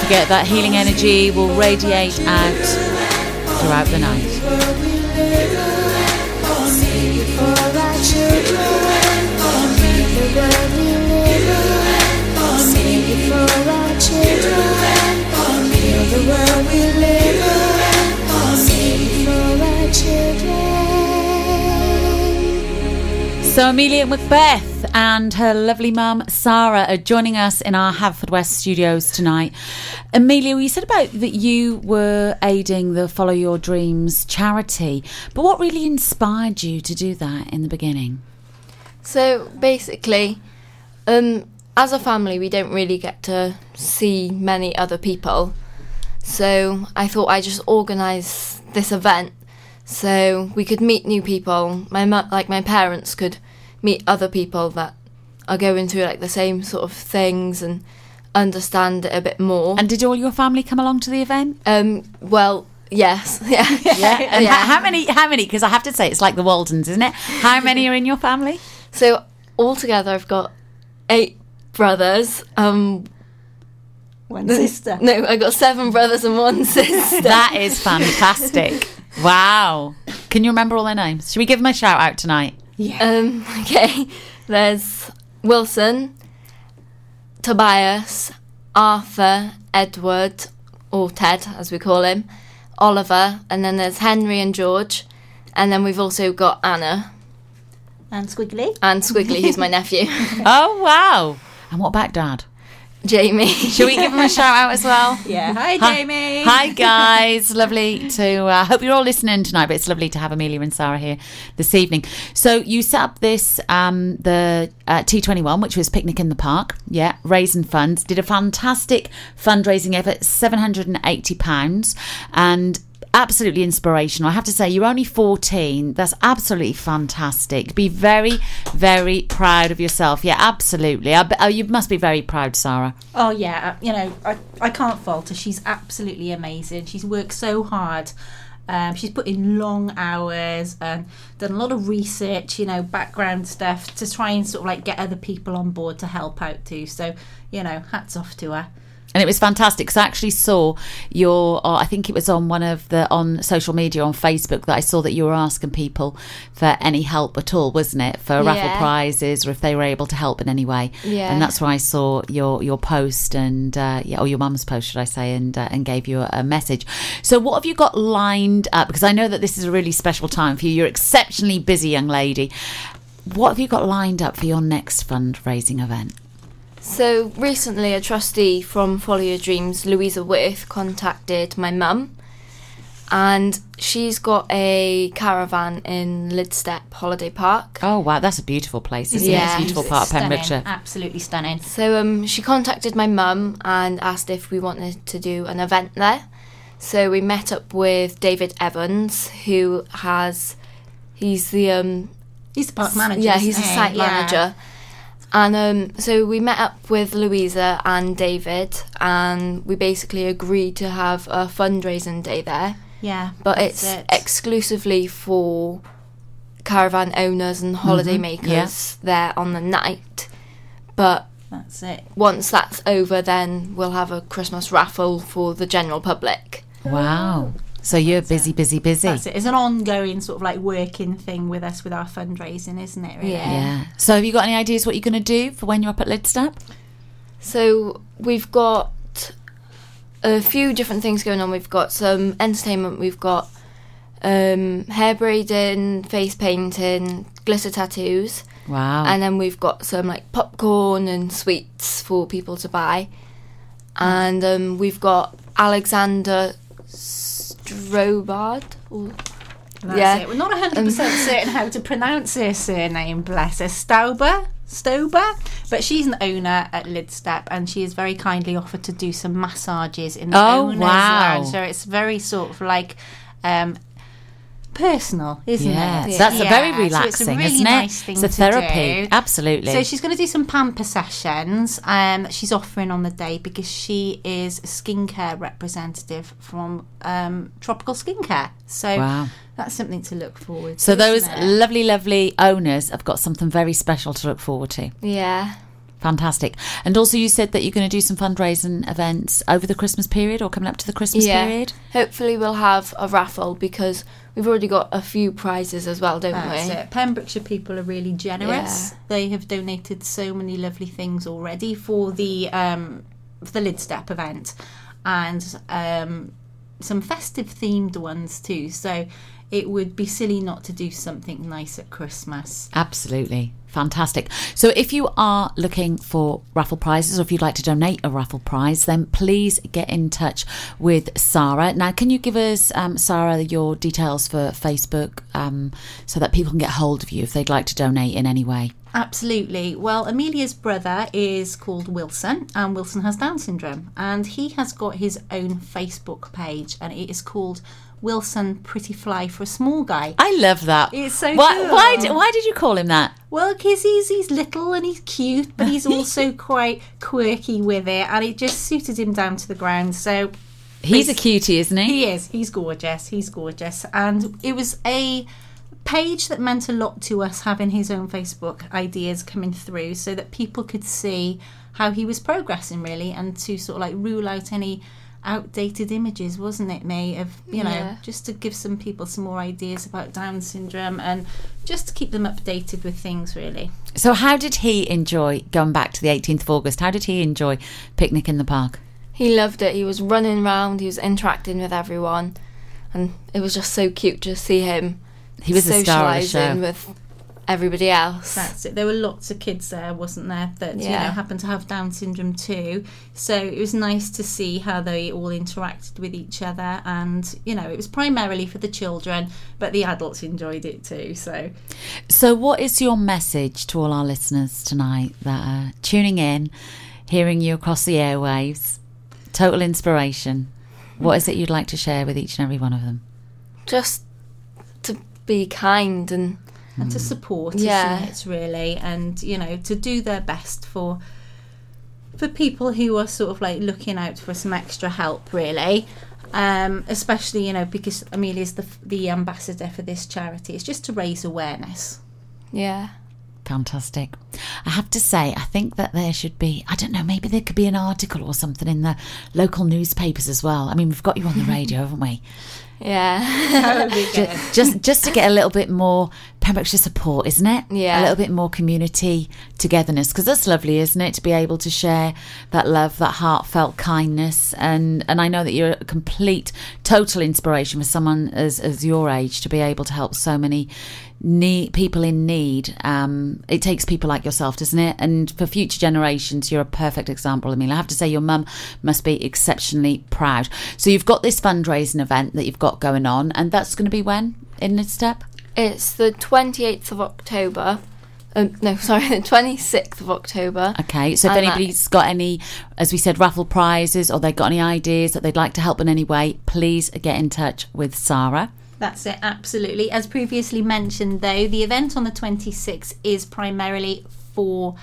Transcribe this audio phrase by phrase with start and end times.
[0.07, 2.65] Forget that healing energy will radiate out
[3.59, 4.36] throughout the night.
[23.57, 29.09] So Amelia Mcbeth and her lovely mum Sarah are joining us in our Haverfordwest studios
[29.11, 29.51] tonight.
[30.13, 35.03] Amelia, you said about that you were aiding the Follow Your Dreams charity,
[35.33, 38.21] but what really inspired you to do that in the beginning?
[39.01, 40.39] So basically,
[41.07, 45.55] um, as a family, we don't really get to see many other people.
[46.19, 49.31] So I thought I'd just organise this event
[49.89, 51.85] so we could meet new people.
[51.89, 53.38] My mu- like my parents could
[53.81, 54.93] meet other people that
[55.47, 57.81] are going through like the same sort of things and
[58.35, 59.75] understand it a bit more.
[59.79, 61.61] And did all your family come along to the event?
[61.65, 63.65] Um, well, yes, yeah,
[63.97, 64.17] Yeah.
[64.31, 65.05] And ho- how many?
[65.05, 65.45] How many?
[65.45, 67.13] Because I have to say, it's like the Waltons, isn't it?
[67.13, 68.59] How many are in your family?
[68.91, 69.23] So
[69.57, 70.51] altogether, I've got
[71.09, 71.38] eight
[71.71, 72.43] brothers.
[72.57, 73.05] Um,
[74.27, 74.97] one sister.
[75.01, 77.21] No, I got seven brothers and one sister.
[77.21, 78.85] That is fantastic.
[79.24, 79.95] Wow.
[80.30, 81.32] Can you remember all their names?
[81.32, 82.55] Should we give them a shout out tonight?
[82.76, 82.97] Yeah.
[83.03, 84.07] Um, okay.
[84.47, 85.11] There's
[85.43, 86.15] Wilson,
[87.41, 88.32] Tobias,
[88.76, 90.47] Arthur, Edward,
[90.91, 92.26] or Ted as we call him,
[92.78, 95.05] Oliver, and then there's Henry and George,
[95.53, 97.11] and then we've also got Anna
[98.11, 98.78] And Squiggly.
[98.82, 100.03] and Squiggly, who's my nephew.
[100.45, 101.38] Oh wow!
[101.72, 102.45] And what about Dad?
[103.07, 103.47] Jamie.
[103.47, 105.17] Shall we give him a shout out as well?
[105.27, 105.53] Yeah.
[105.53, 106.43] Hi, Jamie.
[106.43, 108.23] Hi guys, lovely to.
[108.23, 109.67] I uh, hope you're all listening tonight.
[109.67, 111.17] But it's lovely to have Amelia and Sarah here
[111.57, 112.05] this evening.
[112.33, 116.77] So you set up this um, the uh, T21, which was picnic in the park.
[116.89, 118.03] Yeah, raising funds.
[118.03, 121.95] Did a fantastic fundraising effort, seven hundred and eighty pounds,
[122.33, 122.79] and
[123.13, 124.29] absolutely inspirational.
[124.29, 125.93] I have to say, you're only 14.
[125.93, 127.75] That's absolutely fantastic.
[127.75, 128.39] Be very,
[128.73, 130.23] very proud of yourself.
[130.23, 131.15] Yeah, absolutely.
[131.15, 132.95] I, oh, you must be very proud, Sarah.
[133.15, 135.35] Oh yeah, uh, you know I, I can't fault her.
[135.35, 136.85] She's absolutely amazing.
[136.85, 138.11] She's worked so hard.
[138.69, 141.05] Um, she's put in long hours and
[141.37, 144.83] done a lot of research, you know, background stuff to try and sort of like
[144.83, 146.85] get other people on board to help out too.
[146.85, 147.15] So
[147.51, 148.67] you know, hats off to her.
[149.13, 150.75] And it was fantastic because I actually saw
[151.09, 151.57] your.
[151.65, 154.75] Or I think it was on one of the on social media on Facebook that
[154.75, 156.17] I saw that you were asking people
[156.53, 158.19] for any help at all, wasn't it?
[158.19, 160.91] For raffle prizes or if they were able to help in any way.
[161.03, 161.31] Yeah.
[161.31, 164.89] And that's where I saw your your post and uh, yeah, or your mum's post,
[164.89, 166.85] should I say, and uh, and gave you a, a message.
[167.21, 168.87] So what have you got lined up?
[168.87, 170.71] Because I know that this is a really special time for you.
[170.73, 172.51] You're exceptionally busy, young lady.
[173.33, 176.13] What have you got lined up for your next fundraising event?
[176.88, 182.15] So recently, a trustee from Follow Your Dreams, Louisa Worth, contacted my mum,
[183.11, 187.79] and she's got a caravan in Lydstep Holiday Park.
[187.83, 189.35] Oh wow, that's a beautiful place, isn't it?
[189.38, 190.29] It's a beautiful part of Stunning.
[190.29, 190.63] Pembrokeshire.
[190.65, 191.59] Absolutely stunning.
[191.61, 195.91] So um, she contacted my mum and asked if we wanted to do an event
[195.93, 196.23] there.
[196.79, 200.55] So we met up with David Evans, who has,
[201.13, 202.09] he's the um,
[202.55, 203.75] he's the park manager, Yeah, he's the he?
[203.75, 204.53] site Yeah.
[205.34, 205.55] Manager.
[205.57, 210.89] And um, so we met up with Louisa and David, and we basically agreed to
[210.89, 212.75] have a fundraising day there.
[213.01, 214.05] Yeah, but it's it.
[214.09, 215.82] exclusively for
[216.63, 220.28] caravan owners and holiday Mhm, makers there on the night.
[220.95, 222.03] But that's it.
[222.15, 226.63] Once that's over, then we'll have a Christmas raffle for the general public.
[226.84, 227.53] Wow.
[227.88, 229.07] So you're busy, busy, busy.
[229.07, 229.38] That's it.
[229.38, 233.15] It's an ongoing sort of like working thing with us with our fundraising, isn't it?
[233.19, 233.31] Really?
[233.31, 233.85] Yeah.
[233.95, 236.01] So have you got any ideas what you're going to do for when you're up
[236.01, 236.53] at Lydstep?
[237.39, 238.91] So we've got
[240.21, 241.49] a few different things going on.
[241.49, 242.99] We've got some entertainment.
[242.99, 243.47] We've got
[244.21, 248.43] um, hair braiding, face painting, glitter tattoos.
[248.67, 249.05] Wow.
[249.05, 253.07] And then we've got some like popcorn and sweets for people to buy.
[253.95, 256.55] And um, we've got Alexander
[258.89, 259.09] Or,
[259.84, 260.18] That's yeah.
[260.18, 260.28] it.
[260.28, 263.65] We're not 100% Um, certain how to pronounce her surname, bless her.
[263.65, 264.47] Stauber?
[264.68, 265.24] Stober?
[265.70, 269.39] But she's an owner at Lydstep and she has very kindly offered to do some
[269.39, 271.36] massages in the Oh, owner's wow.
[271.38, 271.47] lounge.
[271.51, 272.95] So it's very sort of like
[273.43, 273.78] um,
[274.78, 276.17] personal, isn't Yes, it?
[276.17, 277.69] that's a very so it's a relaxing, really isn't it?
[277.69, 279.07] nice thing It's a to therapy, do.
[279.11, 279.71] absolutely.
[279.73, 283.69] So she's going to do some pamper sessions um, she's offering on the day because
[283.69, 288.51] she is a skincare representative from um, Tropical Skincare.
[288.67, 289.28] So Wow.
[289.55, 290.84] that's something to look forward to.
[290.84, 294.91] So those lovely, lovely owners have got something very special to look forward to.
[295.01, 295.55] Yeah.
[295.99, 296.55] Fantastic.
[296.86, 300.05] And also, you said that you're going to do some fundraising events over the Christmas
[300.05, 301.45] period or coming up to the Christmas yeah.
[301.47, 301.73] period.
[301.91, 304.03] Hopefully we'll have a raffle because
[304.38, 306.75] we've already got a few prizes as well, don't That's we?
[306.75, 306.91] it.
[306.91, 308.91] Pembrokeshire people are really generous.
[308.91, 308.97] Yeah.
[309.07, 313.03] They have donated so many lovely things already for the um,
[313.43, 314.53] for the Lydstep event,
[315.03, 316.33] and um,
[316.79, 318.69] some festive themed ones too.
[318.69, 319.07] So
[319.51, 322.69] it would be silly not to do something nice at Christmas.
[322.73, 323.53] Absolutely.
[323.67, 324.31] Fantastic.
[324.55, 328.09] So, if you are looking for raffle prizes or if you'd like to donate a
[328.09, 330.45] raffle prize, then please get in touch
[330.79, 331.73] with Sarah.
[331.73, 335.73] Now, can you give us, um, Sarah, your details for Facebook um,
[336.05, 338.43] so that people can get hold of you if they'd like to donate in any
[338.43, 338.71] way?
[338.93, 339.75] Absolutely.
[339.75, 344.95] Well, Amelia's brother is called Wilson, and Wilson has Down syndrome, and he has got
[344.95, 347.61] his own Facebook page, and it is called
[348.01, 350.15] Wilson Pretty Fly for a Small Guy.
[350.17, 350.93] I love that.
[350.93, 351.71] It's so why, cool.
[351.71, 353.17] why, why did you call him that?
[353.29, 358.07] Well, because he's, he's little and he's cute, but he's also quite quirky with it,
[358.09, 359.95] and it just suited him down to the ground.
[359.95, 360.31] So
[360.83, 361.85] He's a cutie, isn't he?
[361.85, 362.27] He is.
[362.27, 363.07] He's gorgeous.
[363.07, 363.85] He's gorgeous.
[363.93, 365.25] And it was a
[365.83, 370.13] page that meant a lot to us having his own Facebook ideas coming through so
[370.15, 371.39] that people could see
[371.73, 374.81] how he was progressing really and to sort of like rule out any
[375.28, 377.17] outdated images, wasn't it, me?
[377.17, 377.95] Of you know, Yeah.
[378.01, 381.28] just to give some people some more ideas about Down syndrome and
[381.65, 383.69] just to keep them updated with things, really.
[383.93, 386.80] So, how did he enjoy going back to the 18th of August?
[386.80, 387.57] How did he enjoy
[387.97, 388.80] picnic in the park?
[389.11, 389.75] He loved it.
[389.75, 390.80] He was running around.
[390.80, 392.38] He was interacting with everyone,
[392.93, 394.99] and it was just so cute to see him.
[395.43, 396.39] He was the star of the show.
[396.39, 396.95] socialising with
[397.47, 398.35] everybody else.
[398.35, 398.75] That's it.
[398.75, 401.91] There were lots of kids there, wasn't there, that you know happened to have Down
[401.91, 402.83] syndrome too.
[403.13, 407.55] So it was nice to see how they all interacted with each other, and you
[407.55, 409.27] know it was primarily for the children,
[409.59, 411.15] but the adults enjoyed it too.
[411.15, 411.51] So
[412.09, 416.49] So, what is your message to all our listeners tonight that are tuning in,
[417.09, 418.79] hearing you across the airwaves?
[419.33, 420.51] Total inspiration.
[420.97, 423.03] What is it you'd like to share with each and every one of them?
[423.67, 424.03] Just
[424.83, 426.37] to be kind and
[426.78, 428.03] and to support, Yeah.
[428.03, 428.30] isn't it?
[428.30, 430.99] Really, and you know to do their best for
[432.15, 435.86] for people who are sort of like looking out for some extra help, really.
[436.34, 440.53] Um, especially, you know, because Amelia's the the ambassador for this charity.
[440.55, 441.99] It's just to raise awareness.
[442.51, 442.89] Yeah.
[443.45, 444.15] Fantastic.
[444.65, 447.39] I have to say, I think that there should be, I don't know, maybe there
[447.39, 448.97] could be an article or something in the
[449.34, 450.67] local newspapers as well.
[450.67, 452.21] I mean, we've got you on the radio, haven't we?
[452.80, 453.88] Yeah.
[454.13, 456.09] Ju- just just to get a little bit more
[456.39, 457.65] Pembrokeshire support, isn't it?
[457.71, 457.99] Yeah.
[457.99, 461.13] A little bit more community togetherness because that's lovely, isn't it?
[461.15, 462.13] To be able to share
[462.51, 466.51] that love, that heartfelt kindness, and and I know that you're a complete,
[466.84, 470.69] total inspiration for someone as as your age to be able to help so many
[471.22, 472.76] need people in need.
[472.84, 474.95] Um, it takes people like yourself, doesn't it?
[474.99, 477.51] And for future generations, you're a perfect example.
[477.51, 478.45] I mean, I have to say, your mum
[478.84, 480.49] must be exceptionally proud.
[480.78, 483.91] So you've got this fundraising event that you've got going on, and that's going to
[483.91, 485.24] be when in this step.
[485.55, 487.80] It's the 28th of October.
[488.36, 490.76] Um, no, sorry, the 26th of October.
[490.82, 492.39] Okay, so if And anybody's got any,
[492.78, 495.82] as we said, raffle prizes or they've got any ideas that they'd like to help
[495.82, 498.51] in any way, please get in touch with Sarah.
[498.80, 499.89] That's it, absolutely.
[499.89, 504.75] As previously mentioned, though, the event on the 26th is primarily for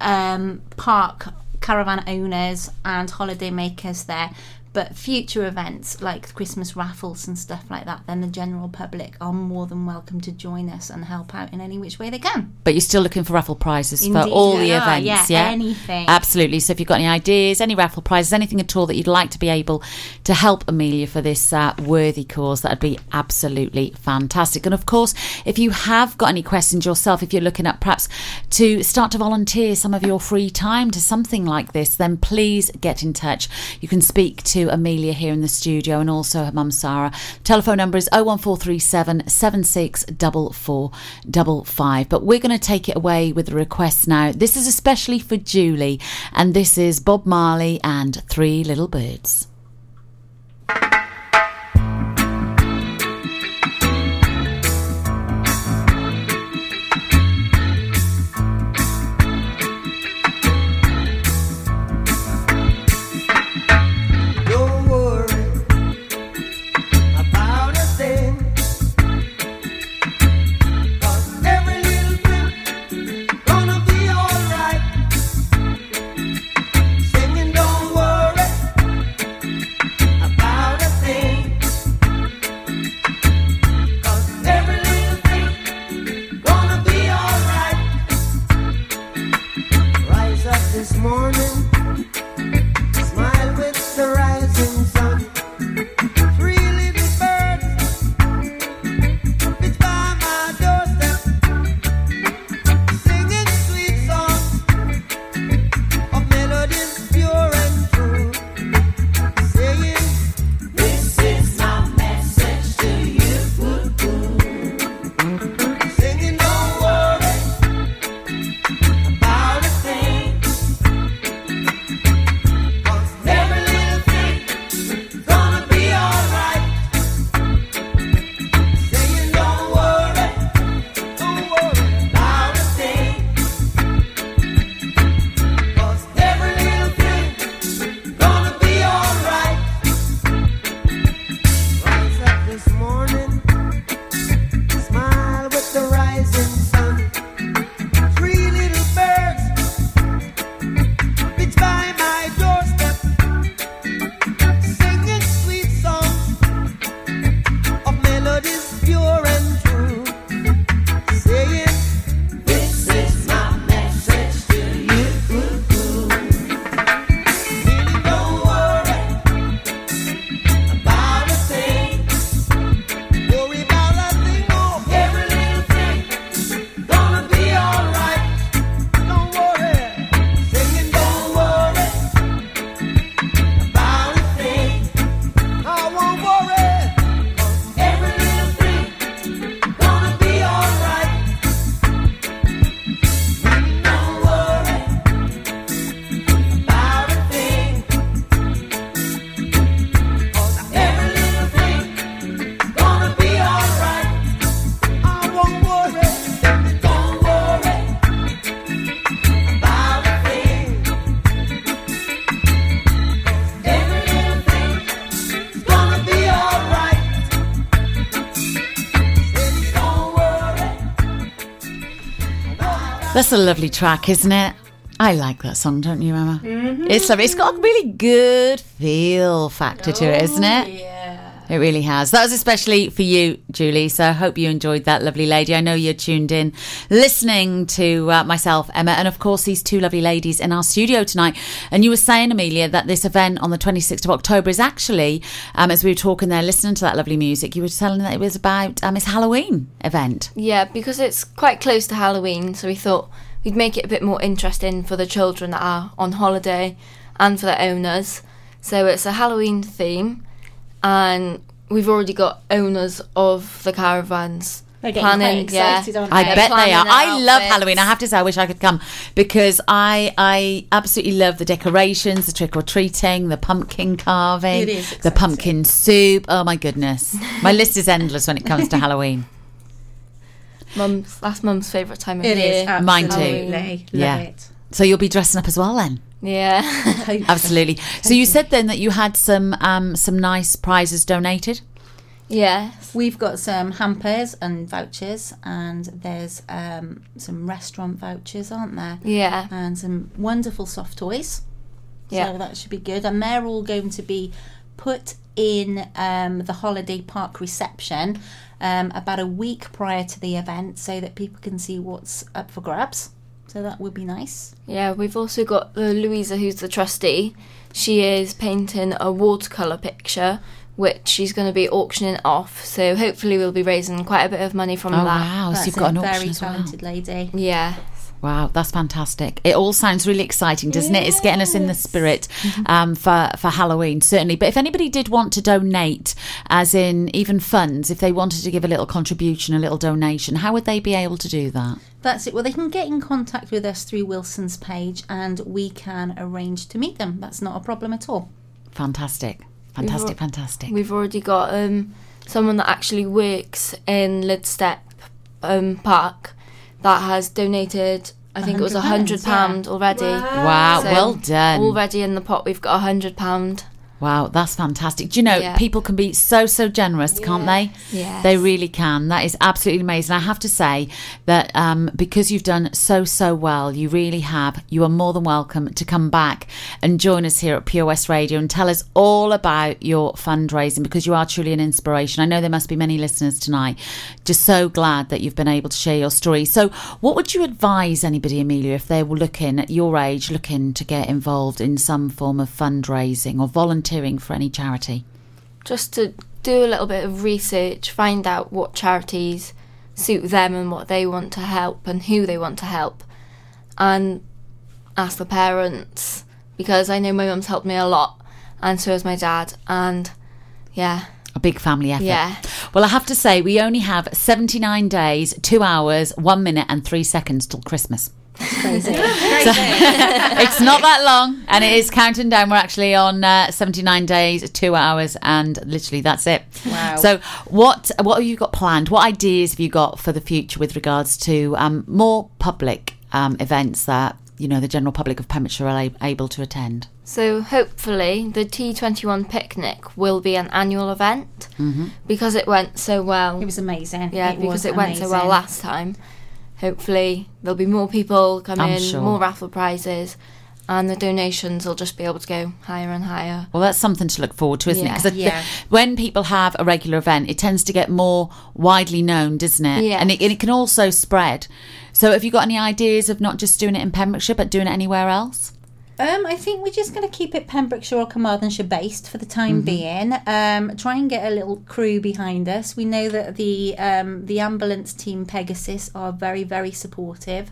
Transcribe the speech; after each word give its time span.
um, 0.00 0.60
park 0.76 1.28
caravan 1.60 2.04
owners 2.06 2.70
and 2.84 3.10
holiday 3.10 3.50
makers 3.50 4.04
there. 4.04 4.30
But 4.72 4.94
future 4.96 5.46
events 5.46 6.00
like 6.02 6.34
Christmas 6.34 6.76
raffles 6.76 7.26
and 7.26 7.38
stuff 7.38 7.64
like 7.70 7.84
that, 7.86 8.02
then 8.06 8.20
the 8.20 8.26
general 8.26 8.68
public 8.68 9.16
are 9.20 9.32
more 9.32 9.66
than 9.66 9.86
welcome 9.86 10.20
to 10.22 10.32
join 10.32 10.68
us 10.68 10.90
and 10.90 11.04
help 11.04 11.34
out 11.34 11.52
in 11.52 11.60
any 11.60 11.78
which 11.78 11.98
way 11.98 12.10
they 12.10 12.18
can. 12.18 12.54
But 12.64 12.74
you're 12.74 12.80
still 12.80 13.02
looking 13.02 13.24
for 13.24 13.32
raffle 13.32 13.56
prizes 13.56 14.06
for 14.06 14.22
all 14.22 14.56
the 14.56 14.70
events, 14.70 15.06
yeah, 15.06 15.26
yeah? 15.28 15.50
anything. 15.50 16.06
Absolutely. 16.08 16.60
So 16.60 16.72
if 16.72 16.80
you've 16.80 16.88
got 16.88 16.96
any 16.96 17.08
ideas, 17.08 17.60
any 17.60 17.74
raffle 17.74 18.02
prizes, 18.02 18.32
anything 18.32 18.60
at 18.60 18.76
all 18.76 18.86
that 18.86 18.96
you'd 18.96 19.06
like 19.06 19.30
to 19.30 19.38
be 19.38 19.48
able 19.48 19.82
to 20.24 20.34
help 20.34 20.64
Amelia 20.68 21.06
for 21.06 21.20
this 21.20 21.52
uh, 21.52 21.74
worthy 21.84 22.24
cause, 22.24 22.62
that'd 22.62 22.78
be 22.78 22.98
absolutely 23.12 23.94
fantastic. 23.98 24.66
And 24.66 24.74
of 24.74 24.86
course, 24.86 25.14
if 25.44 25.58
you 25.58 25.70
have 25.70 26.18
got 26.18 26.28
any 26.28 26.42
questions 26.42 26.84
yourself, 26.84 27.22
if 27.22 27.32
you're 27.32 27.42
looking 27.42 27.66
at 27.66 27.80
perhaps 27.80 28.08
to 28.50 28.82
start 28.82 29.12
to 29.12 29.18
volunteer 29.18 29.74
some 29.74 29.94
of 29.94 30.02
your 30.02 30.20
free 30.20 30.50
time 30.50 30.90
to 30.90 31.00
something 31.00 31.44
like 31.44 31.72
this, 31.72 31.94
then 31.94 32.16
please 32.16 32.70
get 32.80 33.02
in 33.02 33.12
touch. 33.12 33.48
You 33.80 33.88
can 33.88 34.00
speak 34.00 34.42
to 34.44 34.57
Amelia 34.66 35.12
here 35.12 35.32
in 35.32 35.42
the 35.42 35.48
studio 35.48 36.00
and 36.00 36.10
also 36.10 36.44
her 36.44 36.52
mum 36.52 36.70
Sarah. 36.70 37.12
Telephone 37.44 37.76
number 37.76 37.98
is 37.98 38.08
01437 38.12 39.28
764455. 39.28 42.08
But 42.08 42.24
we're 42.24 42.40
going 42.40 42.50
to 42.50 42.58
take 42.58 42.88
it 42.88 42.96
away 42.96 43.32
with 43.32 43.46
the 43.46 43.54
request 43.54 44.08
now. 44.08 44.32
This 44.32 44.56
is 44.56 44.66
especially 44.66 45.18
for 45.18 45.36
Julie, 45.36 46.00
and 46.32 46.54
this 46.54 46.78
is 46.78 46.98
Bob 46.98 47.26
Marley 47.26 47.78
and 47.84 48.22
Three 48.28 48.64
Little 48.64 48.88
Birds. 48.88 49.48
A 223.38 223.40
lovely 223.40 223.68
track, 223.68 224.08
isn't 224.08 224.32
it? 224.32 224.54
I 224.98 225.14
like 225.14 225.44
that 225.44 225.56
song, 225.56 225.80
don't 225.80 226.02
you, 226.02 226.12
Emma? 226.12 226.40
Mm-hmm. 226.42 226.90
It's 226.90 227.08
lovely. 227.08 227.24
It's 227.24 227.36
got 227.36 227.54
a 227.54 227.58
really 227.60 227.92
good 227.92 228.60
feel 228.60 229.48
factor 229.48 229.92
to 229.92 230.04
it, 230.04 230.22
isn't 230.24 230.42
it? 230.42 230.68
Yeah. 230.72 231.28
It 231.48 231.56
really 231.56 231.82
has. 231.82 232.10
That 232.10 232.24
was 232.24 232.32
especially 232.32 232.90
for 232.90 233.02
you, 233.02 233.38
Julie. 233.50 233.88
So 233.88 234.08
I 234.08 234.12
hope 234.12 234.36
you 234.36 234.50
enjoyed 234.50 234.84
that 234.84 235.02
lovely 235.02 235.24
lady. 235.26 235.54
I 235.54 235.60
know 235.60 235.74
you're 235.74 235.94
tuned 235.94 236.30
in, 236.30 236.52
listening 236.90 237.66
to 237.66 238.10
uh, 238.10 238.24
myself, 238.24 238.68
Emma, 238.74 238.90
and 238.90 239.08
of 239.08 239.18
course 239.18 239.44
these 239.44 239.62
two 239.62 239.80
lovely 239.80 240.02
ladies 240.02 240.40
in 240.40 240.52
our 240.52 240.62
studio 240.62 241.04
tonight. 241.04 241.36
And 241.70 241.84
you 241.84 241.90
were 241.90 241.96
saying, 241.96 242.32
Amelia, 242.32 242.68
that 242.68 242.86
this 242.86 243.04
event 243.04 243.38
on 243.38 243.50
the 243.50 243.56
26th 243.56 244.04
of 244.04 244.10
October 244.10 244.50
is 244.50 244.60
actually, 244.60 245.22
um, 245.54 245.70
as 245.70 245.84
we 245.84 245.92
were 245.92 245.94
talking 245.94 246.28
there, 246.28 246.42
listening 246.42 246.74
to 246.74 246.80
that 246.82 246.96
lovely 246.96 247.16
music, 247.16 247.56
you 247.56 247.62
were 247.62 247.68
telling 247.68 248.00
that 248.00 248.12
it 248.12 248.20
was 248.20 248.36
about 248.36 248.82
um, 248.82 248.96
it's 248.96 249.06
Halloween 249.06 249.70
event. 249.82 250.30
Yeah, 250.34 250.64
because 250.64 250.98
it's 250.98 251.24
quite 251.24 251.60
close 251.60 251.86
to 251.86 251.94
Halloween, 251.94 252.54
so 252.54 252.66
we 252.68 252.74
thought 252.74 253.08
we'd 253.44 253.56
make 253.56 253.76
it 253.76 253.84
a 253.84 253.88
bit 253.88 254.02
more 254.02 254.20
interesting 254.22 254.82
for 254.82 254.96
the 254.96 255.06
children 255.06 255.50
that 255.52 255.62
are 255.62 255.92
on 255.98 256.12
holiday 256.12 256.76
and 257.18 257.38
for 257.38 257.46
the 257.46 257.60
owners. 257.62 258.22
So 258.60 258.86
it's 258.86 259.06
a 259.06 259.12
Halloween 259.12 259.62
theme, 259.62 260.26
and 260.82 261.42
we've 261.68 261.88
already 261.88 262.12
got 262.12 262.42
owners 262.50 263.00
of 263.14 263.62
the 263.64 263.72
caravans. 263.72 264.62
They're 264.80 264.92
getting 264.92 265.06
quite 265.06 265.16
planning, 265.16 265.44
excited, 265.44 265.94
yeah. 265.94 266.00
aren't 266.00 266.12
I 266.12 266.22
They're 266.22 266.36
bet 266.36 266.50
they 266.50 266.72
are. 266.72 266.84
their 266.84 266.92
I 266.92 267.18
love. 267.18 267.42
Halloween. 267.42 267.78
I 267.78 267.84
have 267.84 267.98
to 267.98 268.06
say, 268.06 268.16
I 268.16 268.22
wish 268.22 268.36
I 268.36 268.46
could 268.46 268.60
come 268.60 268.80
because 269.16 269.60
I 269.66 270.14
I 270.16 270.66
absolutely 270.70 271.12
love 271.18 271.38
the 271.38 271.44
decorations, 271.44 272.26
the 272.26 272.32
trick 272.32 272.54
or 272.54 272.62
treating, 272.62 273.28
the 273.28 273.36
pumpkin 273.36 273.96
carving, 273.96 274.66
the 275.02 275.12
pumpkin 275.14 275.64
soup. 275.64 276.26
Oh 276.28 276.44
my 276.44 276.54
goodness, 276.54 277.16
my 277.42 277.52
list 277.52 277.76
is 277.76 277.88
endless 277.88 278.28
when 278.28 278.36
it 278.36 278.46
comes 278.46 278.68
to 278.68 278.78
Halloween. 278.78 279.26
Mum's 280.76 281.20
that's 281.20 281.42
Mum's 281.42 281.70
favourite 281.70 282.00
time 282.00 282.20
of 282.20 282.26
It 282.26 282.38
year. 282.38 282.66
is, 282.68 282.82
Mine 282.84 283.08
too. 283.08 283.48
Love 283.50 283.88
yeah. 283.92 284.16
it. 284.18 284.48
So 284.70 284.84
you'll 284.84 284.98
be 284.98 285.08
dressing 285.08 285.38
up 285.38 285.48
as 285.48 285.56
well 285.56 285.76
then. 285.76 286.00
Yeah. 286.20 286.62
Absolutely. 287.28 287.76
So 288.02 288.12
you 288.12 288.26
said 288.26 288.50
then 288.50 288.66
that 288.66 288.78
you 288.78 288.90
had 288.90 289.16
some 289.16 289.54
um, 289.60 289.96
some 289.96 290.18
nice 290.18 290.56
prizes 290.56 291.04
donated. 291.04 291.60
Yes. 292.28 292.94
We've 292.94 293.18
got 293.18 293.38
some 293.38 293.72
hampers 293.72 294.34
and 294.34 294.68
vouchers, 294.68 295.32
and 295.42 295.86
there's 295.86 296.42
um, 296.48 297.04
some 297.16 297.48
restaurant 297.48 297.98
vouchers, 297.98 298.52
aren't 298.52 298.76
there? 298.76 298.98
Yeah. 299.02 299.48
And 299.50 299.78
some 299.78 300.10
wonderful 300.16 300.66
soft 300.66 300.98
toys. 300.98 301.42
Yeah. 302.10 302.32
So 302.32 302.38
that 302.38 302.56
should 302.56 302.70
be 302.70 302.78
good. 302.78 303.04
And 303.04 303.22
they're 303.22 303.44
all 303.44 303.62
going 303.62 303.90
to 303.90 304.02
be 304.02 304.32
put 304.78 305.14
in 305.36 305.86
um, 305.94 306.38
the 306.40 306.54
holiday 306.54 307.02
park 307.02 307.40
reception 307.40 308.18
um, 308.60 308.90
about 308.94 309.20
a 309.20 309.26
week 309.26 309.70
prior 309.72 310.02
to 310.04 310.18
the 310.18 310.36
event 310.36 310.78
so 310.78 310.98
that 311.00 311.14
people 311.14 311.38
can 311.42 311.58
see 311.58 311.78
what's 311.78 312.24
up 312.34 312.50
for 312.50 312.62
grabs. 312.62 313.10
So 313.46 313.62
that 313.62 313.80
would 313.80 313.94
be 313.94 314.04
nice. 314.04 314.54
Yeah, 314.66 314.92
we've 314.92 315.16
also 315.16 315.44
got 315.44 315.74
the 315.74 315.94
Louisa, 315.94 316.36
who's 316.36 316.56
the 316.56 316.68
trustee. 316.68 317.34
She 317.72 318.02
is 318.02 318.34
painting 318.34 318.92
a 319.00 319.10
watercolour 319.12 319.78
picture, 319.78 320.40
which 320.76 321.08
she's 321.08 321.32
going 321.32 321.48
to 321.48 321.54
be 321.54 321.66
auctioning 321.68 322.18
off. 322.26 322.62
So 322.64 322.94
hopefully, 322.94 323.38
we'll 323.38 323.52
be 323.52 323.62
raising 323.62 324.04
quite 324.04 324.24
a 324.24 324.28
bit 324.28 324.40
of 324.42 324.52
money 324.54 324.76
from 324.76 324.92
Oh, 324.92 324.98
that. 324.98 325.04
wow. 325.06 325.52
So 325.54 325.64
you've 325.64 325.76
got 325.76 325.86
a 325.86 325.88
an 325.88 325.98
auction 325.98 326.14
very 326.14 326.28
as 326.30 326.42
well. 326.42 326.50
talented 326.52 326.82
lady. 326.82 327.30
Yeah. 327.32 327.76
Wow, 328.20 328.50
that's 328.52 328.70
fantastic. 328.72 329.40
It 329.44 329.54
all 329.54 329.72
sounds 329.72 330.06
really 330.06 330.24
exciting, 330.24 330.70
doesn't 330.70 330.94
it? 330.94 331.06
It's 331.06 331.20
getting 331.20 331.40
us 331.40 331.54
in 331.54 331.66
the 331.66 331.74
spirit 331.74 332.26
um, 332.66 332.94
for, 332.94 333.30
for 333.38 333.48
Halloween, 333.48 334.00
certainly. 334.00 334.34
But 334.34 334.48
if 334.48 334.56
anybody 334.56 334.88
did 334.88 335.08
want 335.08 335.32
to 335.34 335.42
donate, 335.42 336.14
as 336.48 336.74
in 336.74 337.14
even 337.14 337.38
funds, 337.38 337.90
if 337.90 337.98
they 337.98 338.10
wanted 338.10 338.42
to 338.42 338.50
give 338.50 338.64
a 338.64 338.68
little 338.68 338.86
contribution, 338.86 339.54
a 339.54 339.58
little 339.60 339.78
donation, 339.78 340.36
how 340.36 340.52
would 340.52 340.64
they 340.64 340.80
be 340.80 340.94
able 340.94 341.16
to 341.16 341.28
do 341.28 341.50
that? 341.52 341.78
That's 342.02 342.26
it. 342.26 342.34
Well, 342.34 342.42
they 342.42 342.52
can 342.52 342.70
get 342.70 342.88
in 342.88 343.00
contact 343.00 343.50
with 343.50 343.64
us 343.64 343.84
through 343.84 344.06
Wilson's 344.06 344.56
page 344.56 345.04
and 345.08 345.40
we 345.40 345.70
can 345.70 346.14
arrange 346.18 346.66
to 346.68 346.78
meet 346.78 346.98
them. 346.98 347.20
That's 347.20 347.40
not 347.40 347.56
a 347.56 347.64
problem 347.64 347.92
at 347.92 348.08
all. 348.08 348.30
Fantastic. 348.72 349.38
We've 349.40 349.88
Fantastic, 349.88 350.20
al- 350.20 350.28
fantastic. 350.28 350.70
We've 350.72 350.90
already 350.92 351.20
got 351.20 351.54
um, 351.54 351.94
someone 352.26 352.56
that 352.56 352.68
actually 352.68 353.06
works 353.06 353.74
in 353.86 354.22
Lydstep 354.22 354.80
um, 355.42 355.76
Park 355.76 356.34
that 356.82 357.02
has 357.02 357.28
donated. 357.28 358.12
I 358.34 358.42
think 358.42 358.58
it 358.58 358.62
was 358.62 358.74
a 358.74 358.82
hundred 358.82 359.20
£100, 359.20 359.24
pound 359.24 359.66
yeah. 359.66 359.72
already. 359.72 360.04
Wow, 360.04 360.82
well 360.84 361.14
done. 361.14 361.60
Already 361.60 362.02
in 362.02 362.14
the 362.14 362.20
pot, 362.20 362.44
we've 362.44 362.60
got 362.60 362.76
a 362.76 362.78
hundred 362.78 363.16
pound. 363.16 363.64
Wow, 364.00 364.28
that's 364.28 364.54
fantastic. 364.54 365.10
Do 365.10 365.18
you 365.18 365.24
know, 365.24 365.36
Yeah. 365.36 365.56
people 365.56 365.80
can 365.82 365.96
be 365.96 366.12
so, 366.12 366.46
so 366.46 366.68
generous, 366.68 367.18
can't 367.18 367.46
they? 367.46 367.72
Yes. 367.90 368.22
They 368.22 368.36
really 368.36 368.68
can. 368.68 369.08
That 369.08 369.24
is 369.24 369.36
absolutely 369.40 369.80
amazing. 369.80 370.14
I 370.14 370.20
have 370.20 370.38
to 370.40 370.48
say 370.48 370.86
that 371.26 371.50
um, 371.56 371.90
because 371.96 372.30
you've 372.30 372.44
done 372.44 372.72
so, 372.72 373.04
so 373.04 373.34
well, 373.34 373.74
you 373.74 373.88
really 373.88 374.20
have, 374.20 374.62
you 374.68 374.84
are 374.84 374.88
more 374.88 375.12
than 375.12 375.24
welcome 375.24 375.74
to 375.74 375.84
come 375.84 376.10
back 376.10 376.46
and 376.80 377.00
join 377.00 377.24
us 377.24 377.40
here 377.40 377.56
at 377.56 377.64
POS 377.64 378.08
Radio 378.08 378.38
and 378.38 378.48
tell 378.48 378.68
us 378.68 378.84
all 378.94 379.32
about 379.32 379.82
your 379.82 380.12
fundraising 380.12 380.84
because 380.84 381.04
you 381.04 381.14
are 381.14 381.26
truly 381.26 381.52
an 381.52 381.58
inspiration. 381.58 382.22
I 382.22 382.26
know 382.26 382.40
there 382.40 382.48
must 382.50 382.68
be 382.68 382.76
many 382.76 382.98
listeners 382.98 383.40
tonight. 383.40 383.78
Just 384.24 384.42
so 384.42 384.68
glad 384.68 385.08
that 385.08 385.22
you've 385.22 385.34
been 385.34 385.48
able 385.48 385.70
to 385.70 385.76
share 385.76 385.98
your 385.98 386.10
story. 386.12 386.44
So, 386.44 386.68
what 387.00 387.16
would 387.16 387.34
you 387.34 387.42
advise 387.42 388.04
anybody, 388.04 388.38
Amelia, 388.40 388.74
if 388.74 388.86
they 388.86 389.02
were 389.02 389.16
looking 389.16 389.58
at 389.58 389.70
your 389.70 389.96
age, 389.96 390.30
looking 390.30 390.72
to 390.74 390.84
get 390.84 391.08
involved 391.08 391.60
in 391.60 391.78
some 391.78 392.08
form 392.10 392.38
of 392.38 392.48
fundraising 392.48 393.40
or 393.40 393.48
volunteering 393.48 393.87
for 394.18 394.34
any 394.34 394.50
charity? 394.50 395.04
just 395.68 395.92
to 395.92 396.14
do 396.42 396.64
a 396.64 396.66
little 396.66 396.86
bit 396.86 397.04
of 397.04 397.22
research, 397.22 397.90
find 397.90 398.26
out 398.26 398.50
what 398.50 398.72
charities 398.74 399.52
suit 399.94 400.22
them 400.30 400.54
and 400.54 400.70
what 400.70 400.88
they 400.88 401.04
want 401.04 401.30
to 401.32 401.40
help 401.40 401.86
and 401.86 402.04
who 402.04 402.24
they 402.24 402.38
want 402.38 402.58
to 402.58 402.64
help, 402.64 403.04
and 403.76 404.24
ask 404.96 405.18
the 405.18 405.26
parents 405.26 406.24
because 406.56 406.88
I 406.88 406.98
know 406.98 407.12
my 407.12 407.26
mum's 407.26 407.48
helped 407.48 407.66
me 407.66 407.76
a 407.76 407.84
lot, 407.84 408.18
and 408.62 408.80
so 408.80 408.92
has 408.92 409.04
my 409.04 409.14
dad, 409.14 409.54
and 409.66 410.10
yeah, 410.72 411.06
A 411.34 411.40
big 411.40 411.58
family 411.60 411.92
effort. 411.92 412.04
Yeah. 412.04 412.36
Well, 412.72 412.84
I 412.84 412.88
have 412.88 413.06
to 413.06 413.14
say, 413.14 413.42
we 413.42 413.60
only 413.60 413.78
have 413.80 414.08
79 414.12 414.88
days, 414.88 415.34
two 415.42 415.62
hours, 415.62 416.12
one 416.16 416.42
minute, 416.42 416.66
and 416.68 416.84
three 416.84 417.04
seconds 417.04 417.46
till 417.46 417.60
Christmas. 417.62 418.10
Crazy. 418.60 418.92
it's 418.94 420.60
not 420.60 420.80
that 420.82 421.02
long, 421.04 421.42
and 421.48 421.64
it 421.64 421.72
is 421.72 421.90
counting 421.90 422.28
down. 422.28 422.50
We're 422.50 422.56
actually 422.56 422.94
on 422.94 423.24
uh, 423.24 423.50
79 423.50 424.06
days, 424.06 424.48
two 424.50 424.74
hours, 424.74 425.16
and 425.22 425.58
literally 425.66 426.00
that's 426.00 426.26
it. 426.26 426.42
Wow. 426.66 426.96
So, 426.96 427.18
what 427.48 427.90
what 428.00 428.16
have 428.18 428.24
you 428.24 428.36
got 428.36 428.52
planned? 428.52 428.88
What 428.90 429.04
ideas 429.04 429.52
have 429.52 429.60
you 429.60 429.68
got 429.68 429.98
for 429.98 430.12
the 430.12 430.20
future 430.20 430.58
with 430.60 430.76
regards 430.76 431.16
to 431.18 431.56
um, 431.56 431.84
more 431.86 432.30
public 432.38 432.94
um, 433.12 433.36
events 433.40 433.84
that 433.86 434.16
you 434.38 434.46
know 434.48 434.60
the 434.60 434.68
general 434.68 434.92
public 434.92 435.18
of 435.18 435.26
Pembrokeshire 435.28 435.66
are 435.66 435.80
a- 435.80 435.92
able 436.02 436.28
to 436.28 436.42
attend? 436.42 436.86
So 437.04 437.40
hopefully 437.40 438.28
the 438.28 438.44
T21 438.44 439.30
picnic 439.30 439.96
will 439.96 440.20
be 440.20 440.36
an 440.36 440.46
annual 440.48 440.92
event 440.92 441.48
Mhm. 441.58 441.90
because 442.06 442.34
it 442.34 442.46
went 442.46 442.78
so 442.78 443.02
well. 443.02 443.40
It 443.40 443.46
was 443.46 443.58
amazing. 443.58 444.10
Yeah, 444.12 444.30
It 444.32 444.36
because 444.36 444.52
was 444.52 444.64
it 444.66 444.76
went 444.76 444.98
so 444.98 445.08
well 445.08 445.26
last 445.26 445.60
time. 445.62 445.96
Hopefully 446.60 447.28
there'll 447.42 447.56
be 447.56 447.66
more 447.66 447.88
people 447.88 448.40
come 448.40 448.60
I'm 448.60 448.72
in, 448.72 448.82
sure. 448.82 449.00
more 449.00 449.18
raffle 449.18 449.48
prizes, 449.48 450.16
and 450.68 450.90
the 450.90 450.96
donations 450.96 451.64
will 451.64 451.74
just 451.74 451.96
be 451.96 452.04
able 452.04 452.18
to 452.18 452.26
go 452.26 452.52
higher 452.62 452.90
and 452.90 453.04
higher. 453.04 453.46
Well, 453.52 453.62
that's 453.62 453.78
something 453.78 454.08
to 454.08 454.20
look 454.20 454.34
forward 454.34 454.60
to, 454.60 454.70
isn't 454.70 454.86
it? 454.86 454.90
Yeah. 454.90 455.06
it? 455.06 455.14
Yeah. 455.14 455.24
Because 455.40 455.70
when 455.70 455.96
people 455.96 456.24
have 456.24 456.54
a 456.58 456.64
regular 456.64 456.98
event, 456.98 457.30
it 457.30 457.38
tends 457.38 457.64
to 457.64 457.72
get 457.72 457.88
more 457.88 458.30
widely 458.54 459.02
known, 459.02 459.38
doesn't 459.38 459.64
it? 459.64 459.84
Yes. 459.84 460.00
And 460.00 460.10
it, 460.10 460.20
and 460.20 460.32
it 460.32 460.40
can 460.40 460.50
also 460.50 460.90
spread. 460.90 461.46
So, 461.92 462.12
have 462.12 462.22
you 462.22 462.30
got 462.30 462.42
any 462.42 462.58
ideas 462.58 463.08
of 463.08 463.20
not 463.20 463.38
just 463.38 463.58
doing 463.58 463.74
it 463.74 463.82
in 463.82 463.90
Pembrokeshire, 463.90 464.36
but 464.36 464.50
doing 464.50 464.66
it 464.66 464.70
anywhere 464.70 465.08
else? 465.08 465.52
Um, 466.00 466.26
I 466.26 466.36
think 466.36 466.62
we're 466.62 466.70
just 466.70 466.94
going 466.94 467.08
to 467.08 467.12
keep 467.16 467.34
it 467.34 467.46
Pembrokeshire 467.48 467.98
or 467.98 468.06
Carmarthenshire 468.06 468.66
based 468.66 469.08
for 469.10 469.18
the 469.18 469.26
time 469.26 469.62
Mhm. 469.62 469.64
being. 469.64 470.12
Um, 470.26 470.76
try 470.76 470.96
and 470.96 471.10
get 471.10 471.30
a 471.30 471.34
little 471.34 471.56
crew 471.66 472.00
behind 472.00 472.48
us. 472.48 472.76
We 472.76 472.84
know 472.84 473.08
that 473.08 473.36
the 473.36 473.76
um, 473.78 474.26
the 474.26 474.38
ambulance 474.40 474.92
team 474.92 475.26
Pegasus 475.26 475.90
are 475.94 476.12
very 476.12 476.44
very 476.44 476.70
supportive. 476.70 477.50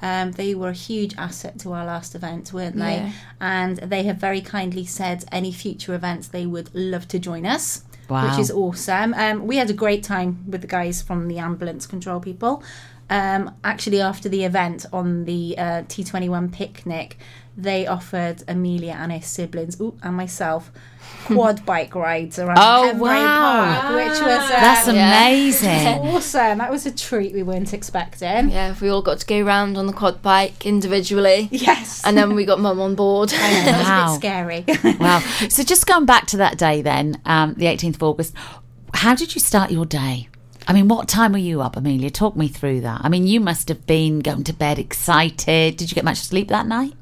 Um, 0.00 0.32
they 0.32 0.54
were 0.54 0.68
a 0.68 0.74
huge 0.74 1.14
asset 1.16 1.58
to 1.60 1.72
our 1.72 1.86
last 1.86 2.14
event, 2.14 2.52
weren't 2.52 2.76
they? 2.76 2.96
Yeah. 2.96 3.10
And 3.40 3.78
they 3.78 4.02
have 4.02 4.18
very 4.18 4.42
kindly 4.42 4.84
said 4.84 5.24
any 5.32 5.50
future 5.52 5.94
events 5.94 6.28
they 6.28 6.44
would 6.44 6.68
love 6.74 7.08
to 7.08 7.18
join 7.18 7.46
us. 7.46 7.82
Wow. 8.10 8.28
Which 8.28 8.38
is 8.38 8.50
awesome. 8.50 9.14
Um, 9.14 9.46
we 9.46 9.56
had 9.56 9.70
a 9.70 9.72
great 9.72 10.02
time 10.04 10.44
with 10.46 10.60
the 10.60 10.66
guys 10.66 11.00
from 11.00 11.28
the 11.28 11.38
ambulance 11.38 11.86
control 11.86 12.20
people. 12.20 12.62
Um, 13.08 13.52
actually, 13.64 14.00
after 14.02 14.28
the 14.28 14.44
event 14.44 14.84
on 14.92 15.24
the 15.24 15.56
uh, 15.56 15.82
T21 15.88 16.52
picnic, 16.52 17.16
they 17.56 17.86
offered 17.86 18.42
Amelia 18.48 18.96
and 18.98 19.10
her 19.12 19.20
siblings, 19.22 19.80
ooh, 19.80 19.96
and 20.02 20.14
myself, 20.16 20.70
quad 21.24 21.64
bike 21.66 21.94
rides 21.94 22.38
around 22.38 22.58
Oh, 22.58 22.90
Pembrey 22.92 23.00
wow. 23.00 23.80
Park, 23.80 23.94
which 23.96 24.20
was 24.20 24.44
uh, 24.44 24.48
That's 24.48 24.88
amazing. 24.88 25.70
awesome. 26.14 26.58
That 26.58 26.70
was 26.70 26.84
a 26.86 26.90
treat 26.94 27.32
we 27.32 27.42
weren't 27.42 27.72
expecting. 27.72 28.50
Yeah, 28.50 28.74
we 28.80 28.88
all 28.88 29.02
got 29.02 29.20
to 29.20 29.26
go 29.26 29.40
round 29.42 29.76
on 29.78 29.86
the 29.86 29.92
quad 29.92 30.20
bike 30.22 30.66
individually. 30.66 31.48
Yes. 31.50 32.02
And 32.04 32.16
then 32.16 32.34
we 32.34 32.44
got 32.44 32.60
mum 32.60 32.80
on 32.80 32.94
board. 32.94 33.32
It 33.32 33.38
was 33.38 33.86
a 33.86 33.90
Wow. 33.90 34.12
bit 34.12 34.20
scary. 34.20 34.96
wow. 35.00 35.20
So, 35.48 35.62
just 35.62 35.86
going 35.86 36.06
back 36.06 36.26
to 36.28 36.36
that 36.38 36.58
day 36.58 36.82
then, 36.82 37.20
um, 37.24 37.54
the 37.54 37.66
18th 37.66 37.96
of 37.96 38.02
August, 38.02 38.34
how 38.94 39.14
did 39.14 39.34
you 39.34 39.40
start 39.40 39.70
your 39.70 39.86
day? 39.86 40.28
I 40.68 40.72
mean, 40.72 40.88
what 40.88 41.06
time 41.08 41.32
were 41.32 41.38
you 41.38 41.62
up, 41.62 41.76
Amelia? 41.76 42.10
Talk 42.10 42.34
me 42.36 42.48
through 42.48 42.80
that. 42.80 43.00
I 43.04 43.08
mean, 43.08 43.26
you 43.26 43.38
must 43.40 43.68
have 43.68 43.86
been 43.86 44.18
going 44.18 44.42
to 44.44 44.52
bed 44.52 44.78
excited. 44.80 45.76
Did 45.76 45.90
you 45.90 45.94
get 45.94 46.04
much 46.04 46.18
sleep 46.18 46.48
that 46.48 46.66
night? 46.66 46.92